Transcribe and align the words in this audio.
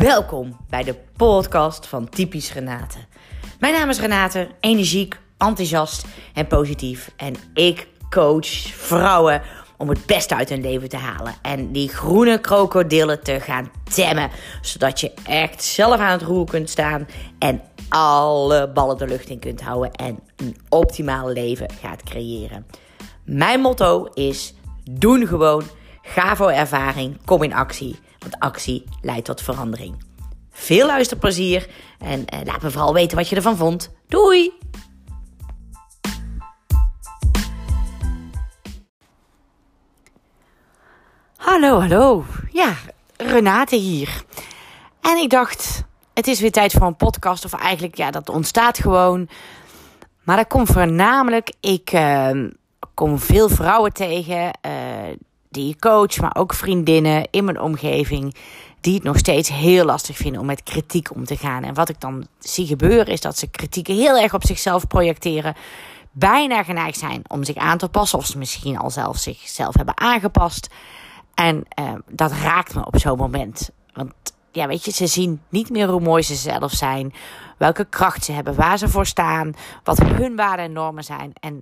Welkom 0.00 0.56
bij 0.68 0.82
de 0.82 0.94
podcast 1.16 1.86
van 1.86 2.08
Typisch 2.08 2.52
Renate. 2.52 2.98
Mijn 3.58 3.74
naam 3.74 3.88
is 3.88 4.00
Renate, 4.00 4.48
energiek, 4.60 5.20
enthousiast 5.38 6.06
en 6.34 6.46
positief. 6.46 7.10
En 7.16 7.34
ik 7.54 7.88
coach 8.10 8.46
vrouwen 8.74 9.42
om 9.76 9.88
het 9.88 10.06
beste 10.06 10.34
uit 10.36 10.48
hun 10.48 10.60
leven 10.60 10.88
te 10.88 10.96
halen. 10.96 11.34
En 11.42 11.72
die 11.72 11.88
groene 11.88 12.40
krokodillen 12.40 13.22
te 13.22 13.40
gaan 13.40 13.70
temmen. 13.94 14.30
Zodat 14.62 15.00
je 15.00 15.12
echt 15.24 15.62
zelf 15.62 16.00
aan 16.00 16.12
het 16.12 16.22
roer 16.22 16.46
kunt 16.46 16.70
staan. 16.70 17.06
En 17.38 17.62
alle 17.88 18.70
ballen 18.72 18.98
de 18.98 19.06
lucht 19.06 19.28
in 19.28 19.38
kunt 19.38 19.60
houden. 19.60 19.92
En 19.92 20.18
een 20.36 20.56
optimaal 20.68 21.28
leven 21.28 21.68
gaat 21.80 22.02
creëren. 22.02 22.66
Mijn 23.24 23.60
motto 23.60 24.04
is: 24.14 24.54
doen 24.90 25.26
gewoon. 25.26 25.62
Ga 26.12 26.36
voor 26.36 26.50
ervaring. 26.50 27.24
Kom 27.24 27.42
in 27.42 27.54
actie. 27.54 27.98
Want 28.18 28.38
actie 28.38 28.84
leidt 29.00 29.24
tot 29.24 29.42
verandering. 29.42 30.02
Veel 30.50 30.86
luisterplezier. 30.86 31.68
En 31.98 32.24
eh, 32.24 32.40
laat 32.44 32.62
me 32.62 32.70
vooral 32.70 32.92
weten 32.92 33.16
wat 33.16 33.28
je 33.28 33.36
ervan 33.36 33.56
vond. 33.56 33.90
Doei! 34.08 34.52
Hallo, 41.36 41.80
hallo. 41.80 42.24
Ja, 42.52 42.74
Renate 43.16 43.76
hier. 43.76 44.24
En 45.00 45.16
ik 45.16 45.30
dacht, 45.30 45.84
het 46.14 46.26
is 46.26 46.40
weer 46.40 46.52
tijd 46.52 46.72
voor 46.72 46.86
een 46.86 46.96
podcast. 46.96 47.44
Of 47.44 47.52
eigenlijk, 47.52 47.96
ja, 47.96 48.10
dat 48.10 48.28
ontstaat 48.28 48.78
gewoon. 48.78 49.28
Maar 50.22 50.36
dat 50.36 50.46
komt 50.46 50.68
voornamelijk, 50.68 51.52
ik 51.60 51.92
uh, 51.92 52.30
kom 52.94 53.18
veel 53.18 53.48
vrouwen 53.48 53.92
tegen 53.92 54.58
uh, 54.66 55.16
die 55.50 55.74
ik 55.74 55.80
coach, 55.80 56.20
maar 56.20 56.36
ook 56.36 56.54
vriendinnen 56.54 57.28
in 57.30 57.44
mijn 57.44 57.60
omgeving. 57.60 58.34
Die 58.80 58.94
het 58.94 59.02
nog 59.02 59.18
steeds 59.18 59.48
heel 59.48 59.84
lastig 59.84 60.16
vinden 60.16 60.40
om 60.40 60.46
met 60.46 60.62
kritiek 60.62 61.14
om 61.14 61.24
te 61.24 61.36
gaan. 61.36 61.62
En 61.62 61.74
wat 61.74 61.88
ik 61.88 62.00
dan 62.00 62.26
zie 62.38 62.66
gebeuren 62.66 63.06
is 63.06 63.20
dat 63.20 63.38
ze 63.38 63.50
kritiek 63.50 63.86
heel 63.86 64.18
erg 64.18 64.34
op 64.34 64.46
zichzelf 64.46 64.86
projecteren 64.86 65.54
bijna 66.10 66.62
geneigd 66.62 66.98
zijn 66.98 67.22
om 67.26 67.44
zich 67.44 67.56
aan 67.56 67.78
te 67.78 67.88
passen. 67.88 68.18
Of 68.18 68.26
ze 68.26 68.38
misschien 68.38 68.78
al 68.78 68.90
zelf 68.90 69.16
zichzelf 69.16 69.74
hebben 69.74 69.98
aangepast. 70.00 70.68
En 71.34 71.64
uh, 71.80 71.92
dat 72.08 72.32
raakt 72.32 72.74
me 72.74 72.86
op 72.86 72.98
zo'n 72.98 73.18
moment. 73.18 73.70
Want 73.92 74.12
ja, 74.52 74.66
weet 74.66 74.84
je, 74.84 74.90
ze 74.90 75.06
zien 75.06 75.40
niet 75.48 75.70
meer 75.70 75.88
hoe 75.88 76.00
mooi 76.00 76.22
ze 76.22 76.34
zelf 76.34 76.72
zijn. 76.72 77.12
Welke 77.56 77.84
kracht 77.84 78.24
ze 78.24 78.32
hebben, 78.32 78.54
waar 78.54 78.78
ze 78.78 78.88
voor 78.88 79.06
staan. 79.06 79.54
Wat 79.84 79.98
hun 79.98 80.36
waarden 80.36 80.64
en 80.64 80.72
normen 80.72 81.04
zijn. 81.04 81.32
En 81.40 81.60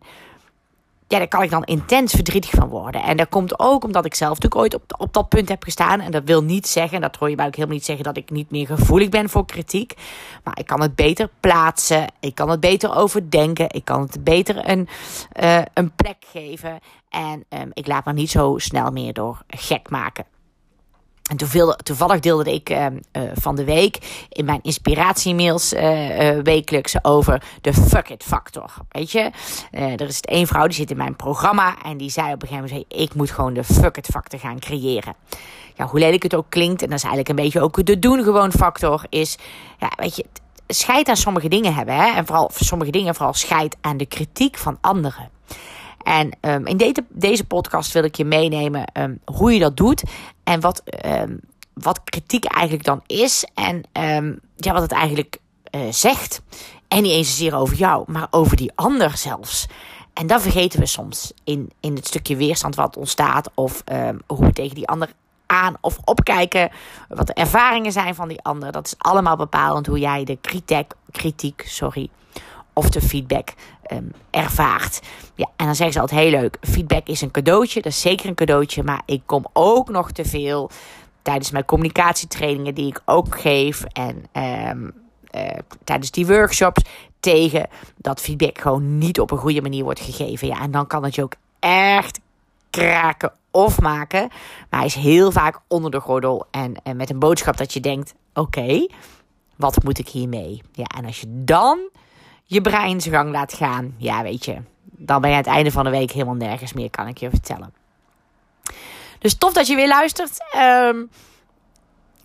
ja, 1.09 1.19
daar 1.19 1.29
kan 1.29 1.43
ik 1.43 1.51
dan 1.51 1.65
intens 1.65 2.13
verdrietig 2.13 2.51
van 2.51 2.69
worden. 2.69 3.03
En 3.03 3.17
dat 3.17 3.29
komt 3.29 3.59
ook 3.59 3.85
omdat 3.85 4.05
ik 4.05 4.15
zelf 4.15 4.41
natuurlijk 4.41 4.61
ooit 4.61 4.75
op, 4.75 4.83
op 4.99 5.13
dat 5.13 5.29
punt 5.29 5.49
heb 5.49 5.63
gestaan. 5.63 6.01
En 6.01 6.11
dat 6.11 6.25
wil 6.25 6.43
niet 6.43 6.67
zeggen, 6.67 7.01
dat 7.01 7.17
hoor 7.17 7.31
je 7.31 7.37
mij 7.37 7.47
ook 7.47 7.55
helemaal 7.55 7.77
niet 7.77 7.85
zeggen, 7.85 8.05
dat 8.05 8.17
ik 8.17 8.31
niet 8.31 8.51
meer 8.51 8.67
gevoelig 8.67 9.09
ben 9.09 9.29
voor 9.29 9.47
kritiek. 9.47 9.95
Maar 10.45 10.59
ik 10.59 10.67
kan 10.67 10.81
het 10.81 10.95
beter 10.95 11.31
plaatsen. 11.41 12.07
Ik 12.21 12.35
kan 12.35 12.51
het 12.51 12.61
beter 12.61 12.97
overdenken. 12.97 13.67
Ik 13.71 13.85
kan 13.85 14.01
het 14.01 14.25
beter 14.25 14.69
een, 14.69 14.89
uh, 15.43 15.63
een 15.75 15.91
plek 15.95 16.17
geven. 16.33 16.79
En 17.09 17.45
um, 17.49 17.71
ik 17.73 17.87
laat 17.87 18.05
me 18.05 18.13
niet 18.13 18.31
zo 18.31 18.55
snel 18.59 18.91
meer 18.91 19.13
door 19.13 19.43
gek 19.49 19.91
maken. 19.91 20.25
En 21.29 21.37
toevallig 21.83 22.21
deelde 22.21 22.53
ik 22.55 22.71
uh, 22.71 22.87
uh, 22.87 23.23
van 23.35 23.57
de 23.57 23.65
week 23.65 24.27
in 24.29 24.45
mijn 24.45 24.61
inspiratiemails 24.63 25.73
uh, 25.73 25.81
wekelijks 26.43 27.05
over 27.05 27.43
de 27.61 27.75
fuck 27.75 28.09
it 28.09 28.23
factor. 28.23 28.73
Weet 28.89 29.11
je, 29.11 29.31
er 29.71 30.01
is 30.09 30.21
één 30.21 30.47
vrouw 30.47 30.67
die 30.67 30.75
zit 30.75 30.91
in 30.91 30.97
mijn 30.97 31.17
programma 31.17 31.83
en 31.83 31.97
die 31.97 32.11
zei 32.11 32.33
op 32.33 32.43
een 32.43 32.49
gegeven 32.49 32.71
moment: 32.71 32.93
ik 32.93 33.15
moet 33.15 33.31
gewoon 33.31 33.55
de 33.55 33.65
fuck 33.65 33.97
it 33.97 34.07
factor 34.07 34.39
gaan 34.39 34.59
creëren. 34.59 35.15
Ja, 35.75 35.87
hoe 35.87 35.99
lelijk 36.01 36.23
het 36.23 36.35
ook 36.35 36.47
klinkt, 36.49 36.83
en 36.83 36.89
dat 36.89 36.97
is 36.99 37.05
eigenlijk 37.05 37.29
een 37.29 37.45
beetje 37.45 37.61
ook 37.61 37.87
de 37.87 37.99
doen 37.99 38.23
gewoon 38.23 38.53
factor, 38.53 39.05
is, 39.09 39.39
ja, 39.79 39.93
weet 39.97 40.17
je, 40.17 40.25
scheid 40.67 41.09
aan 41.09 41.17
sommige 41.17 41.49
dingen 41.49 41.75
hebben. 41.75 41.95
Hè? 41.95 42.15
En 42.15 42.27
vooral 42.27 42.51
voor 42.53 42.67
sommige 42.67 42.91
dingen, 42.91 43.15
vooral 43.15 43.35
scheid 43.35 43.77
aan 43.81 43.97
de 43.97 44.07
kritiek 44.07 44.59
van 44.59 44.79
anderen. 44.81 45.31
En 46.09 46.37
um, 46.41 46.67
in 46.67 47.05
deze, 47.09 47.45
podcast 47.45 47.93
wil 47.93 48.05
ik 48.05 48.17
je 48.17 48.25
meenemen 48.25 48.85
um, 48.93 49.21
hoe 49.25 49.53
je 49.53 49.59
dat 49.59 49.77
doet 49.77 50.03
en 50.45 50.61
wat, 50.61 50.83
um, 51.07 51.41
wat 51.73 52.05
kritiek 52.05 52.45
eigenlijk 52.45 52.85
dan 52.85 53.03
is 53.07 53.47
en 53.55 53.85
ja, 54.57 54.73
wat 54.73 54.83
het 54.83 54.93
eigenlijk 54.93 55.39
uh, 55.71 55.81
zegt. 55.91 56.43
En 56.89 57.03
niet 57.03 57.13
eens 57.13 57.29
zozeer 57.29 57.55
over 57.55 57.77
jou, 57.77 58.05
maar 58.07 58.27
over 58.31 58.57
die 58.57 58.73
ander 58.75 59.17
zelfs. 59.17 59.67
En 60.13 60.27
dat 60.27 60.43
vergeten 60.43 60.81
we 60.81 60.87
soms 60.87 61.33
in, 61.45 61.71
in 61.81 61.95
het 61.95 62.07
stukje 62.07 62.37
weerstand 62.37 62.75
wat 62.75 62.97
ontstaat 62.97 63.51
of 63.55 63.83
hoe 64.27 64.45
we 64.45 64.53
tegen 64.53 64.75
die 64.75 64.89
ander 64.89 65.13
aan 65.47 65.77
of 65.81 65.99
opkijken. 66.05 66.71
Wat 67.09 67.27
de 67.27 67.33
ervaringen 67.33 67.93
zijn 67.93 68.15
van 68.15 68.29
die 68.29 68.43
ander. 68.43 68.73
Dat 68.73 68.87
is 68.87 68.95
allemaal 68.99 69.37
bepalend 69.37 69.87
hoe 69.87 69.99
jij 69.99 70.25
de 70.25 70.39
kritiek, 70.41 70.93
kritiek 71.11 71.65
sorry, 71.67 72.09
of 72.79 72.91
de 72.91 73.01
feedback 73.01 73.49
um, 73.93 74.13
ervaart. 74.31 75.01
Ja, 75.35 75.47
en 75.57 75.67
dan 75.67 75.75
zeggen 75.75 75.93
ze 75.93 76.01
altijd 76.01 76.21
heel 76.21 76.41
leuk: 76.41 76.57
feedback 76.61 77.07
is 77.07 77.21
een 77.21 77.31
cadeautje. 77.31 77.83
Dat 77.83 77.93
is 77.93 78.01
zeker 78.01 78.29
een 78.29 78.35
cadeautje. 78.35 78.83
Maar 78.83 79.03
ik 79.07 79.23
kom 79.27 79.47
ook 79.53 79.89
nog 79.89 80.13
te 80.13 80.25
veel 80.25 80.71
tijdens 81.23 81.51
mijn 81.51 81.65
communicatietrainingen 81.65 82.75
die 82.75 82.87
ik 82.87 83.03
ook 83.05 83.41
geef. 83.41 83.85
En 83.85 84.25
um, 84.69 84.93
uh, 85.35 85.43
tijdens 85.85 86.11
die 86.11 86.27
workshops 86.27 86.83
tegen 87.21 87.69
dat 87.97 88.21
feedback 88.21 88.61
gewoon 88.61 88.99
niet 88.99 89.21
op 89.21 89.31
een 89.31 89.39
goede 89.39 89.63
manier 89.63 89.85
wordt 89.85 90.01
gegeven. 90.01 90.49
Ja, 90.49 90.61
en 90.61 90.71
dan 90.71 90.87
kan 90.87 91.05
het 91.05 91.15
je 91.15 91.23
ook 91.23 91.35
echt 91.59 92.21
kraken 92.71 93.33
of 93.51 93.81
maken. 93.81 94.29
Maar 94.71 94.79
hij 94.81 94.89
is 94.89 94.95
heel 94.95 95.33
vaak 95.33 95.61
onder 95.69 95.91
de 95.91 96.01
gordel 96.01 96.47
en, 96.51 96.77
met 96.97 97.11
een 97.11 97.19
boodschap 97.19 97.57
dat 97.57 97.73
je 97.73 97.81
denkt: 97.81 98.15
oké, 98.35 98.87
wat 99.57 99.85
moet 99.85 99.99
ik 99.99 100.09
hiermee? 100.09 100.63
Ja, 100.73 100.85
en 100.85 101.05
als 101.05 101.21
je 101.21 101.27
dan 101.29 101.79
je 102.51 102.61
brein 102.61 103.01
zijn 103.01 103.15
gang 103.15 103.31
laat 103.31 103.53
gaan, 103.53 103.95
ja, 103.97 104.23
weet 104.23 104.45
je, 104.45 104.57
dan 104.83 105.21
ben 105.21 105.31
je 105.31 105.37
aan 105.37 105.43
het 105.43 105.53
einde 105.53 105.71
van 105.71 105.85
de 105.85 105.91
week 105.91 106.11
helemaal 106.11 106.35
nergens 106.35 106.73
meer, 106.73 106.91
kan 106.91 107.07
ik 107.07 107.19
je 107.19 107.31
vertellen. 107.31 107.75
Dus 109.19 109.35
tof 109.35 109.53
dat 109.53 109.67
je 109.67 109.75
weer 109.77 109.89
luistert. 109.89 110.39
Um, 110.57 111.11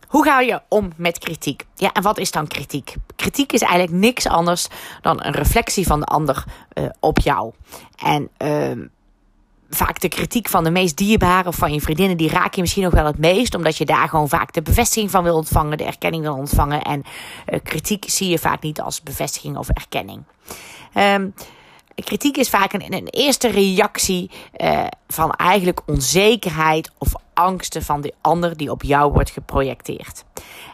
hoe 0.07 0.23
ga 0.23 0.39
je 0.39 0.61
om 0.67 0.91
met 0.95 1.17
kritiek? 1.17 1.65
Ja, 1.75 1.91
en 1.91 2.01
wat 2.01 2.17
is 2.17 2.31
dan 2.31 2.47
kritiek? 2.47 2.95
Kritiek 3.15 3.51
is 3.53 3.61
eigenlijk 3.61 3.99
niks 3.99 4.27
anders 4.27 4.67
dan 5.01 5.23
een 5.23 5.31
reflectie 5.31 5.87
van 5.87 5.99
de 5.99 6.05
ander 6.05 6.43
uh, 6.73 6.85
op 6.99 7.19
jou. 7.19 7.53
En 7.95 8.29
um, 8.37 8.91
vaak 9.75 9.99
de 9.99 10.07
kritiek 10.07 10.49
van 10.49 10.63
de 10.63 10.71
meest 10.71 10.97
dierbare 10.97 11.47
of 11.47 11.55
van 11.55 11.73
je 11.73 11.81
vriendinnen, 11.81 12.17
die 12.17 12.29
raak 12.29 12.53
je 12.53 12.61
misschien 12.61 12.83
nog 12.83 12.93
wel 12.93 13.05
het 13.05 13.17
meest, 13.17 13.55
omdat 13.55 13.77
je 13.77 13.85
daar 13.85 14.09
gewoon 14.09 14.29
vaak 14.29 14.53
de 14.53 14.61
bevestiging 14.61 15.11
van 15.11 15.23
wil 15.23 15.35
ontvangen, 15.35 15.77
de 15.77 15.83
erkenning 15.83 16.23
wil 16.23 16.35
ontvangen. 16.35 16.81
En 16.81 17.03
uh, 17.49 17.59
kritiek 17.63 18.05
zie 18.07 18.29
je 18.29 18.39
vaak 18.39 18.61
niet 18.61 18.81
als 18.81 19.01
bevestiging 19.01 19.57
of 19.57 19.69
erkenning. 19.69 20.23
Um, 20.93 21.33
kritiek 21.95 22.37
is 22.37 22.49
vaak 22.49 22.73
een, 22.73 22.93
een 22.93 23.07
eerste 23.07 23.47
reactie 23.47 24.31
uh, 24.57 24.85
van 25.07 25.31
eigenlijk 25.31 25.81
onzekerheid 25.85 26.91
of 26.97 27.13
angsten 27.33 27.83
van 27.83 28.01
de 28.01 28.13
ander 28.21 28.57
die 28.57 28.71
op 28.71 28.83
jou 28.83 29.11
wordt 29.11 29.31
geprojecteerd. 29.31 30.23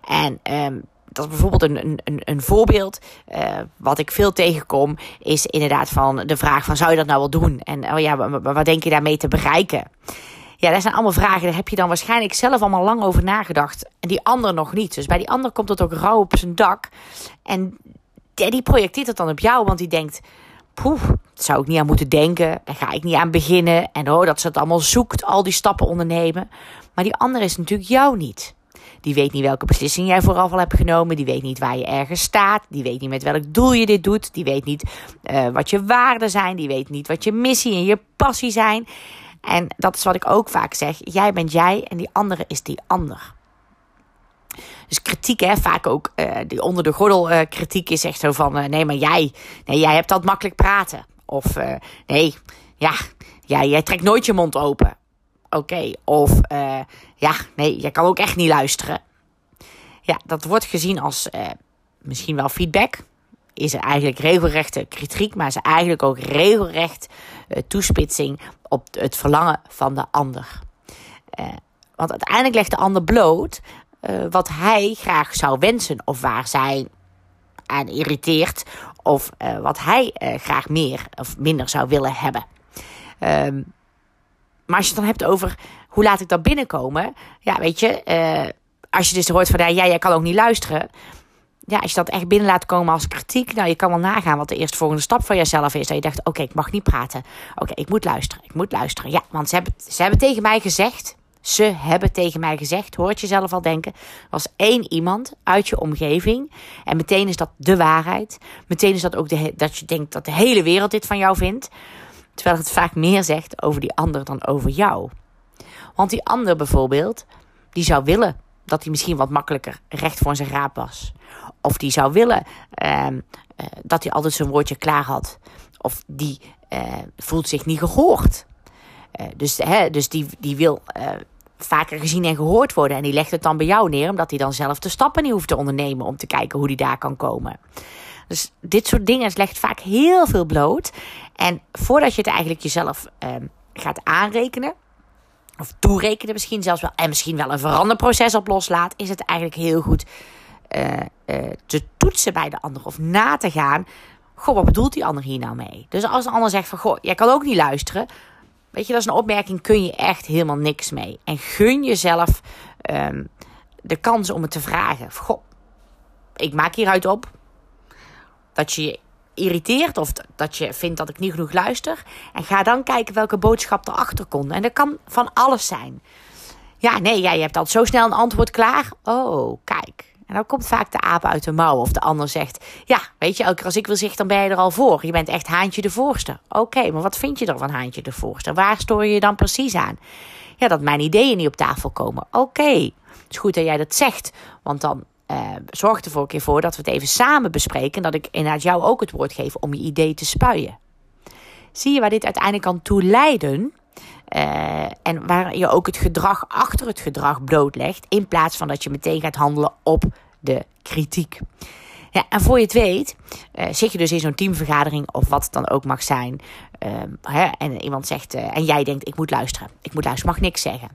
En 0.08 0.40
um, 0.54 0.84
dat 1.12 1.26
is 1.26 1.32
bijvoorbeeld 1.32 1.64
een, 1.64 2.00
een, 2.04 2.22
een 2.24 2.42
voorbeeld. 2.42 3.00
Uh, 3.36 3.58
wat 3.78 3.98
ik 3.98 4.12
veel 4.12 4.32
tegenkom, 4.32 4.98
is 5.20 5.46
inderdaad 5.46 5.90
van 5.90 6.16
de 6.16 6.38
vraag 6.38 6.66
van 6.66 6.78
zou 6.78 6.90
je 6.90 6.96
dat 6.96 7.06
nou 7.06 7.20
wel 7.20 7.30
doen? 7.30 7.60
En 7.60 7.94
oh 7.94 8.00
ja, 8.00 8.40
wat 8.42 8.66
denk 8.66 8.84
je 8.84 8.90
daarmee 8.90 9.18
te 9.18 9.28
bereiken? 9.28 9.84
Ja, 10.58 10.72
dat 10.72 10.82
zijn 10.82 10.94
allemaal 10.94 11.12
vragen. 11.12 11.42
Daar 11.42 11.56
heb 11.56 11.68
je 11.68 11.76
dan 11.76 11.88
waarschijnlijk 11.88 12.34
zelf 12.34 12.62
allemaal 12.62 12.84
lang 12.84 13.02
over 13.02 13.24
nagedacht. 13.24 13.86
En 14.00 14.08
die 14.08 14.24
ander 14.24 14.54
nog 14.54 14.74
niet. 14.74 14.96
Dus 14.96 15.06
bij 15.06 15.18
die 15.18 15.30
ander 15.30 15.52
komt 15.52 15.70
het 15.70 15.82
ook 15.82 15.94
rauw 15.94 16.20
op 16.20 16.38
zijn 16.38 16.56
dak. 16.56 16.90
En 17.44 17.78
die 18.34 18.62
projecteert 18.62 19.08
het 19.08 19.18
dan 19.18 19.30
op 19.30 19.40
jou, 19.40 19.66
want 19.66 19.78
die 19.78 19.88
denkt... 19.88 20.20
Poeh, 20.74 21.02
zou 21.34 21.62
ik 21.62 21.68
niet 21.68 21.80
aan 21.80 21.86
moeten 21.86 22.10
denken. 22.10 22.62
Daar 22.64 22.76
ga 22.76 22.92
ik 22.92 23.04
niet 23.04 23.16
aan 23.16 23.32
beginnen. 23.32 23.92
En 23.92 24.12
oh, 24.12 24.26
dat 24.26 24.42
ze 24.42 24.48
het 24.48 24.58
allemaal 24.58 24.80
zoekt, 24.80 25.26
al 25.26 25.44
die 25.44 25.54
stappen 25.54 25.88
ondernemen. 25.88 26.50
Maar 26.94 27.04
die 27.04 27.16
ander 27.16 27.42
is 27.42 27.58
natuurlijk 27.58 27.90
jou 27.90 28.18
niet. 28.18 28.54
Die 29.02 29.14
weet 29.14 29.32
niet 29.32 29.44
welke 29.44 29.66
beslissing 29.66 30.08
jij 30.08 30.22
vooraf 30.22 30.52
al 30.52 30.60
hebt 30.60 30.76
genomen. 30.76 31.16
Die 31.16 31.26
weet 31.26 31.42
niet 31.42 31.60
waar 31.60 31.78
je 31.78 31.86
ergens 31.86 32.22
staat. 32.22 32.64
Die 32.70 32.84
weet 32.84 33.02
niet 33.02 33.10
met 33.10 33.24
welk 33.24 33.54
doel 33.54 33.74
je 33.74 33.86
dit 33.86 34.04
doet. 34.04 34.34
Die 34.34 34.44
weet 34.44 34.66
niet 34.66 34.84
uh, 35.32 35.48
wat 35.48 35.70
je 35.70 35.86
waarden 35.86 36.30
zijn. 36.30 36.56
Die 36.56 36.68
weet 36.68 36.90
niet 36.90 37.08
wat 37.08 37.24
je 37.24 37.32
missie 37.32 37.74
en 37.74 37.86
je 37.86 38.00
passie 38.16 38.52
zijn. 38.52 38.88
En 39.42 39.68
dat 39.78 39.96
is 39.96 40.04
wat 40.04 40.16
ik 40.16 40.30
ook 40.30 40.50
vaak 40.50 40.74
zeg. 40.74 40.98
Jij 41.00 41.34
bent 41.34 41.52
jij 41.52 41.84
en 41.84 41.98
die 41.98 42.10
andere 42.12 42.44
is 42.48 42.64
die 42.64 42.80
ander. 42.88 43.34
Dus 44.88 45.02
kritiek, 45.02 45.40
hè, 45.40 45.58
vaak 45.58 45.88
ook 45.88 46.12
uh, 46.16 46.36
die 46.48 46.62
onder 46.62 46.84
de 46.84 46.94
gordel 46.94 47.32
uh, 47.32 47.40
kritiek 47.50 47.90
is 47.90 48.04
echt 48.04 48.20
zo 48.20 48.32
van: 48.32 48.70
nee, 48.70 48.86
maar 48.86 48.96
jij, 48.96 49.32
nee, 49.66 49.80
jij 49.80 49.96
hebt 49.96 50.10
dat 50.10 50.26
makkelijk 50.26 50.56
praten. 50.56 51.06
Of 51.26 51.46
nee, 52.08 52.36
ja, 52.76 52.94
ja, 53.46 53.64
jij 53.64 53.82
trekt 53.82 54.04
nooit 54.04 54.26
je 54.26 54.34
mond 54.34 54.56
open. 54.56 54.98
Oké, 55.50 55.92
of 56.04 56.40
ja, 57.16 57.36
nee, 57.56 57.82
je 57.82 57.92
kan 57.92 58.06
ook 58.06 58.20
echt 58.20 58.36
niet 58.36 58.50
luisteren. 58.50 59.02
Ja, 60.02 60.20
dat 60.26 60.44
wordt 60.44 60.66
gezien 60.66 61.00
als 61.00 61.28
uh, 61.36 61.48
misschien 61.98 62.36
wel 62.36 62.50
feedback. 62.50 62.98
Is 63.54 63.74
er 63.74 63.80
eigenlijk 63.80 64.20
regelrechte 64.20 64.86
kritiek, 64.90 65.36
maar 65.36 65.48
is 65.48 65.56
eigenlijk 65.56 66.04
ook 66.04 66.20
regelrecht 66.20 67.08
uh, 67.48 67.58
toespitsing 67.68 68.40
op 68.68 68.88
het 68.92 69.16
verlangen 69.16 69.62
van 69.68 69.96
de 69.96 70.06
ander. 70.12 70.60
Uh, 71.40 71.46
want 71.96 72.10
uiteindelijk 72.12 72.56
legt 72.56 72.70
de 72.70 72.78
ander 72.78 73.04
bloot 73.04 73.62
uh, 74.10 74.26
wat 74.30 74.50
hij 74.52 74.96
graag 74.98 75.36
zou 75.36 75.60
wensen. 75.60 76.02
Of 76.06 76.22
waar 76.22 76.48
zij 76.48 76.88
aan 77.66 77.88
irriteert. 77.88 78.64
Of 79.04 79.30
uh, 79.42 79.60
wat 79.60 79.80
hij 79.80 80.16
uh, 80.18 80.36
graag 80.40 80.70
meer 80.70 81.08
of 81.16 81.38
minder 81.38 81.70
zou 81.70 81.88
willen 81.88 82.14
hebben. 82.14 82.46
Um, 83.20 83.74
maar 84.70 84.78
als 84.78 84.88
je 84.88 84.94
het 84.94 85.02
dan 85.02 85.12
hebt 85.12 85.24
over 85.24 85.58
hoe 85.88 86.04
laat 86.04 86.20
ik 86.20 86.28
dat 86.28 86.44
binnenkomen. 86.44 87.14
Ja, 87.40 87.56
weet 87.60 87.80
je, 87.80 88.04
als 88.90 89.10
je 89.10 89.16
dus 89.16 89.30
hoort 89.30 89.48
van 89.48 89.76
ja, 89.76 89.86
jij 89.86 90.00
kan 90.00 90.12
ook 90.12 90.22
niet 90.22 90.36
luisteren 90.36 90.90
ja, 91.70 91.80
als 91.80 91.92
je 91.92 91.96
dat 91.96 92.10
echt 92.10 92.28
binnen 92.28 92.48
laat 92.48 92.66
komen 92.66 92.94
als 92.94 93.08
kritiek, 93.08 93.54
nou, 93.54 93.68
je 93.68 93.76
kan 93.76 93.90
wel 93.90 94.00
nagaan 94.00 94.38
wat 94.38 94.50
de 94.50 94.56
eerste 94.56 94.78
volgende 94.78 95.02
stap 95.02 95.26
van 95.26 95.36
jezelf 95.36 95.74
is. 95.74 95.88
Dat 95.88 95.96
je 95.96 96.02
dacht, 96.02 96.26
oké, 96.26 96.42
ik 96.42 96.54
mag 96.54 96.72
niet 96.72 96.84
praten. 96.84 97.24
Oké, 97.56 97.74
ik 97.74 97.90
moet 97.90 98.04
luisteren, 98.04 98.44
ik 98.44 98.54
moet 98.54 98.72
luisteren. 98.72 99.12
Ja, 99.12 99.24
want 99.30 99.50
ze 99.50 99.56
hebben, 99.56 99.74
ze 99.88 100.02
hebben 100.02 100.20
tegen 100.20 100.42
mij 100.42 100.60
gezegd, 100.60 101.16
ze 101.42 101.64
hebben 101.76 102.12
tegen 102.12 102.40
mij 102.40 102.58
gezegd, 102.58 102.96
hoort 102.96 103.20
je 103.20 103.28
zelf 103.28 103.54
al 103.54 103.62
denken, 103.62 103.94
was 104.30 104.48
één 104.56 104.94
iemand 104.94 105.34
uit 105.44 105.68
je 105.68 105.80
omgeving. 105.80 106.52
En 106.84 106.98
meteen 106.98 107.28
is 107.28 107.36
dat 107.36 107.50
de 107.58 107.78
waarheid. 107.78 108.38
Meteen 108.68 108.94
is 108.94 109.02
dat 109.02 109.16
ook 109.16 109.30
dat 109.56 109.78
je 109.78 109.86
denkt 109.86 110.14
dat 110.14 110.26
de 110.26 110.32
hele 110.32 110.64
wereld 110.64 110.92
dit 110.92 111.06
van 111.06 111.18
jou 111.18 111.38
vindt. 111.38 111.70
Terwijl 112.40 112.58
het 112.58 112.72
vaak 112.72 112.96
meer 112.96 113.24
zegt 113.24 113.62
over 113.62 113.82
die 113.82 113.94
ander 113.94 114.24
dan 114.24 114.46
over 114.46 114.70
jou. 114.70 115.10
Want 115.96 116.10
die 116.10 116.26
ander 116.26 116.56
bijvoorbeeld, 116.56 117.26
die 117.72 117.84
zou 117.84 118.04
willen 118.04 118.38
dat 118.66 118.82
hij 118.82 118.92
misschien 118.92 119.18
wat 119.18 119.30
makkelijker 119.30 119.80
recht 119.90 120.18
voor 120.18 120.36
zijn 120.36 120.50
raap 120.50 120.76
was. 120.76 121.12
Of 121.62 121.78
die 121.78 121.92
zou 121.92 122.14
willen 122.14 122.44
uh, 122.84 123.08
dat 123.84 124.04
hij 124.04 124.12
altijd 124.12 124.34
zijn 124.34 124.50
woordje 124.50 124.76
klaar 124.76 125.04
had. 125.04 125.40
Of 125.78 126.04
die 126.08 126.40
uh, 126.74 126.84
voelt 127.18 127.48
zich 127.48 127.66
niet 127.66 127.80
gehoord. 127.80 128.46
Uh, 129.22 129.28
dus, 129.36 129.58
hè, 129.58 129.90
dus 129.90 130.10
die, 130.10 130.26
die 130.40 130.56
wil 130.56 130.82
vaker 131.58 132.00
gezien 132.00 132.26
en 132.26 132.36
gehoord 132.36 132.74
worden. 132.74 132.98
En 132.98 133.04
die 133.04 133.14
legt 133.14 133.32
het 133.32 133.44
dan 133.44 133.58
bij 133.58 133.66
jou 133.66 133.90
neer, 133.90 134.10
omdat 134.10 134.30
hij 134.30 134.40
dan 134.40 134.54
zelf 134.54 134.80
de 134.80 134.90
stappen 134.90 135.24
niet 135.24 135.32
hoeft 135.32 135.48
te 135.48 135.58
ondernemen 135.58 136.06
om 136.06 136.18
te 136.18 136.28
kijken 136.28 136.60
hoe 136.60 136.68
die 136.68 136.78
daar 136.78 136.98
kan 136.98 137.16
komen. 137.16 137.60
Dus 138.30 138.52
dit 138.62 138.88
soort 138.88 139.06
dingen 139.06 139.32
legt 139.34 139.60
vaak 139.60 139.80
heel 139.80 140.28
veel 140.28 140.46
bloot. 140.46 140.92
En 141.36 141.62
voordat 141.72 142.16
je 142.16 142.22
het 142.22 142.30
eigenlijk 142.30 142.62
jezelf 142.62 143.06
ehm, 143.18 143.46
gaat 143.74 144.02
aanrekenen, 144.04 144.74
of 145.58 145.74
toerekenen 145.80 146.34
misschien 146.34 146.64
zelfs 146.64 146.82
wel, 146.82 146.92
en 146.96 147.10
misschien 147.10 147.38
wel 147.38 147.52
een 147.52 147.60
veranderproces 147.60 148.36
op 148.36 148.48
loslaat, 148.48 148.94
is 148.98 149.10
het 149.10 149.26
eigenlijk 149.26 149.60
heel 149.60 149.82
goed 149.82 150.06
uh, 150.76 150.86
uh, 151.26 151.52
te 151.66 151.84
toetsen 151.98 152.34
bij 152.34 152.50
de 152.50 152.62
ander 152.62 152.86
of 152.86 153.00
na 153.00 153.38
te 153.38 153.52
gaan. 153.52 153.88
Goh, 154.36 154.56
wat 154.56 154.66
bedoelt 154.66 154.94
die 154.94 155.06
ander 155.06 155.24
hier 155.24 155.40
nou 155.40 155.56
mee? 155.56 155.86
Dus 155.90 156.04
als 156.04 156.24
de 156.24 156.32
ander 156.32 156.50
zegt 156.50 156.68
van, 156.68 156.80
goh, 156.80 156.98
jij 157.02 157.16
kan 157.16 157.30
ook 157.30 157.44
niet 157.44 157.56
luisteren. 157.56 158.06
Weet 158.70 158.88
je, 158.88 158.92
dat 158.94 159.02
is 159.02 159.08
een 159.08 159.14
opmerking, 159.14 159.62
kun 159.62 159.84
je 159.84 159.96
echt 159.96 160.26
helemaal 160.26 160.56
niks 160.56 160.92
mee. 160.92 161.20
En 161.24 161.38
gun 161.38 161.84
jezelf 161.84 162.42
um, 162.92 163.30
de 163.82 163.96
kans 163.96 164.30
om 164.30 164.42
het 164.42 164.52
te 164.52 164.60
vragen. 164.60 165.12
Goh, 165.12 165.44
ik 166.36 166.54
maak 166.54 166.76
hieruit 166.76 167.06
op 167.06 167.38
dat 168.60 168.74
je 168.74 168.84
je 168.84 169.00
irriteert 169.34 169.98
of 169.98 170.12
dat 170.36 170.58
je 170.58 170.74
vindt 170.74 170.98
dat 170.98 171.10
ik 171.10 171.20
niet 171.20 171.32
genoeg 171.32 171.54
luister. 171.54 172.04
En 172.34 172.44
ga 172.44 172.64
dan 172.64 172.84
kijken 172.84 173.14
welke 173.14 173.38
boodschap 173.38 173.88
erachter 173.88 174.26
komt. 174.26 174.52
En 174.52 174.62
dat 174.62 174.74
kan 174.74 174.98
van 175.08 175.34
alles 175.34 175.68
zijn. 175.68 176.02
Ja, 176.78 177.00
nee, 177.00 177.22
jij 177.22 177.40
hebt 177.40 177.58
altijd 177.58 177.78
zo 177.78 177.84
snel 177.86 178.06
een 178.06 178.14
antwoord 178.14 178.52
klaar. 178.52 178.92
Oh, 179.04 179.58
kijk. 179.64 180.14
En 180.28 180.36
dan 180.36 180.46
komt 180.46 180.68
vaak 180.68 180.92
de 180.92 181.00
aap 181.00 181.26
uit 181.26 181.44
de 181.44 181.52
mouw. 181.52 181.78
Of 181.78 181.92
de 181.92 182.00
ander 182.00 182.28
zegt: 182.28 182.66
Ja, 182.86 183.00
weet 183.18 183.38
je, 183.38 183.44
elke 183.44 183.56
keer 183.56 183.66
als 183.66 183.76
ik 183.76 183.88
wil 183.88 183.96
zeggen, 183.96 184.18
dan 184.18 184.28
ben 184.28 184.44
je 184.44 184.50
er 184.50 184.56
al 184.56 184.72
voor. 184.72 185.06
Je 185.06 185.12
bent 185.12 185.28
echt 185.28 185.48
haantje 185.48 185.82
de 185.82 185.90
voorste. 185.90 186.40
Oké, 186.50 186.92
maar 186.92 187.02
wat 187.02 187.18
vind 187.18 187.40
je 187.40 187.46
er 187.46 187.58
van 187.58 187.70
haantje 187.70 188.02
de 188.02 188.12
voorste? 188.12 188.54
Waar 188.54 188.78
stoor 188.78 189.06
je 189.06 189.14
je 189.14 189.20
dan 189.20 189.36
precies 189.36 189.76
aan? 189.76 190.00
Ja, 190.58 190.68
dat 190.68 190.82
mijn 190.82 191.00
ideeën 191.00 191.38
niet 191.38 191.48
op 191.48 191.56
tafel 191.56 191.90
komen. 191.90 192.28
Oké, 192.32 192.72
het 192.72 193.30
is 193.30 193.38
goed 193.38 193.54
dat 193.54 193.64
jij 193.64 193.78
dat 193.78 193.96
zegt. 193.96 194.32
Want 194.64 194.82
dan 194.82 195.04
uh, 195.32 195.50
zorg 195.70 196.06
er 196.06 196.12
voor 196.12 196.22
een 196.22 196.28
keer 196.28 196.42
voor 196.42 196.62
dat 196.62 196.76
we 196.76 196.82
het 196.86 196.94
even 196.94 197.08
samen 197.08 197.52
bespreken. 197.52 197.92
En 197.92 198.12
dat 198.12 198.14
ik 198.14 198.28
inderdaad 198.32 198.62
jou 198.62 198.84
ook 198.84 199.00
het 199.00 199.12
woord 199.12 199.34
geef 199.34 199.56
om 199.56 199.74
je 199.74 199.82
idee 199.82 200.14
te 200.14 200.26
spuien. 200.26 200.78
Zie 201.72 201.94
je 201.94 202.00
waar 202.00 202.10
dit 202.10 202.24
uiteindelijk 202.24 202.64
kan 202.64 202.82
toe 202.82 203.04
leiden? 203.04 203.74
Uh, 204.36 204.84
en 205.04 205.28
waar 205.28 205.56
je 205.56 205.68
ook 205.68 205.86
het 205.86 205.98
gedrag 205.98 206.46
achter 206.48 206.88
het 206.88 207.00
gedrag 207.00 207.44
blootlegt. 207.44 208.06
In 208.10 208.28
plaats 208.28 208.58
van 208.58 208.68
dat 208.68 208.84
je 208.84 208.90
meteen 208.90 209.22
gaat 209.22 209.36
handelen 209.36 209.74
op 209.84 210.04
de 210.40 210.66
kritiek. 210.82 211.40
Ja, 212.12 212.26
en 212.30 212.42
voor 212.42 212.58
je 212.58 212.64
het 212.64 212.74
weet, 212.74 213.16
uh, 213.56 213.66
zit 213.72 213.92
je 213.92 213.98
dus 213.98 214.12
in 214.12 214.20
zo'n 214.20 214.36
teamvergadering 214.36 215.12
of 215.12 215.30
wat 215.30 215.48
dan 215.52 215.70
ook 215.70 215.86
mag 215.86 216.04
zijn. 216.04 216.40
Uh, 216.86 216.92
hè, 217.22 217.46
en 217.58 217.82
iemand 217.82 218.08
zegt, 218.08 218.36
uh, 218.36 218.58
en 218.58 218.64
jij 218.64 218.84
denkt, 218.84 219.08
ik 219.08 219.16
moet 219.16 219.32
luisteren. 219.32 219.70
Ik 219.82 219.94
moet 219.94 220.04
luisteren, 220.04 220.34
mag 220.34 220.42
niks 220.42 220.62
zeggen. 220.62 220.90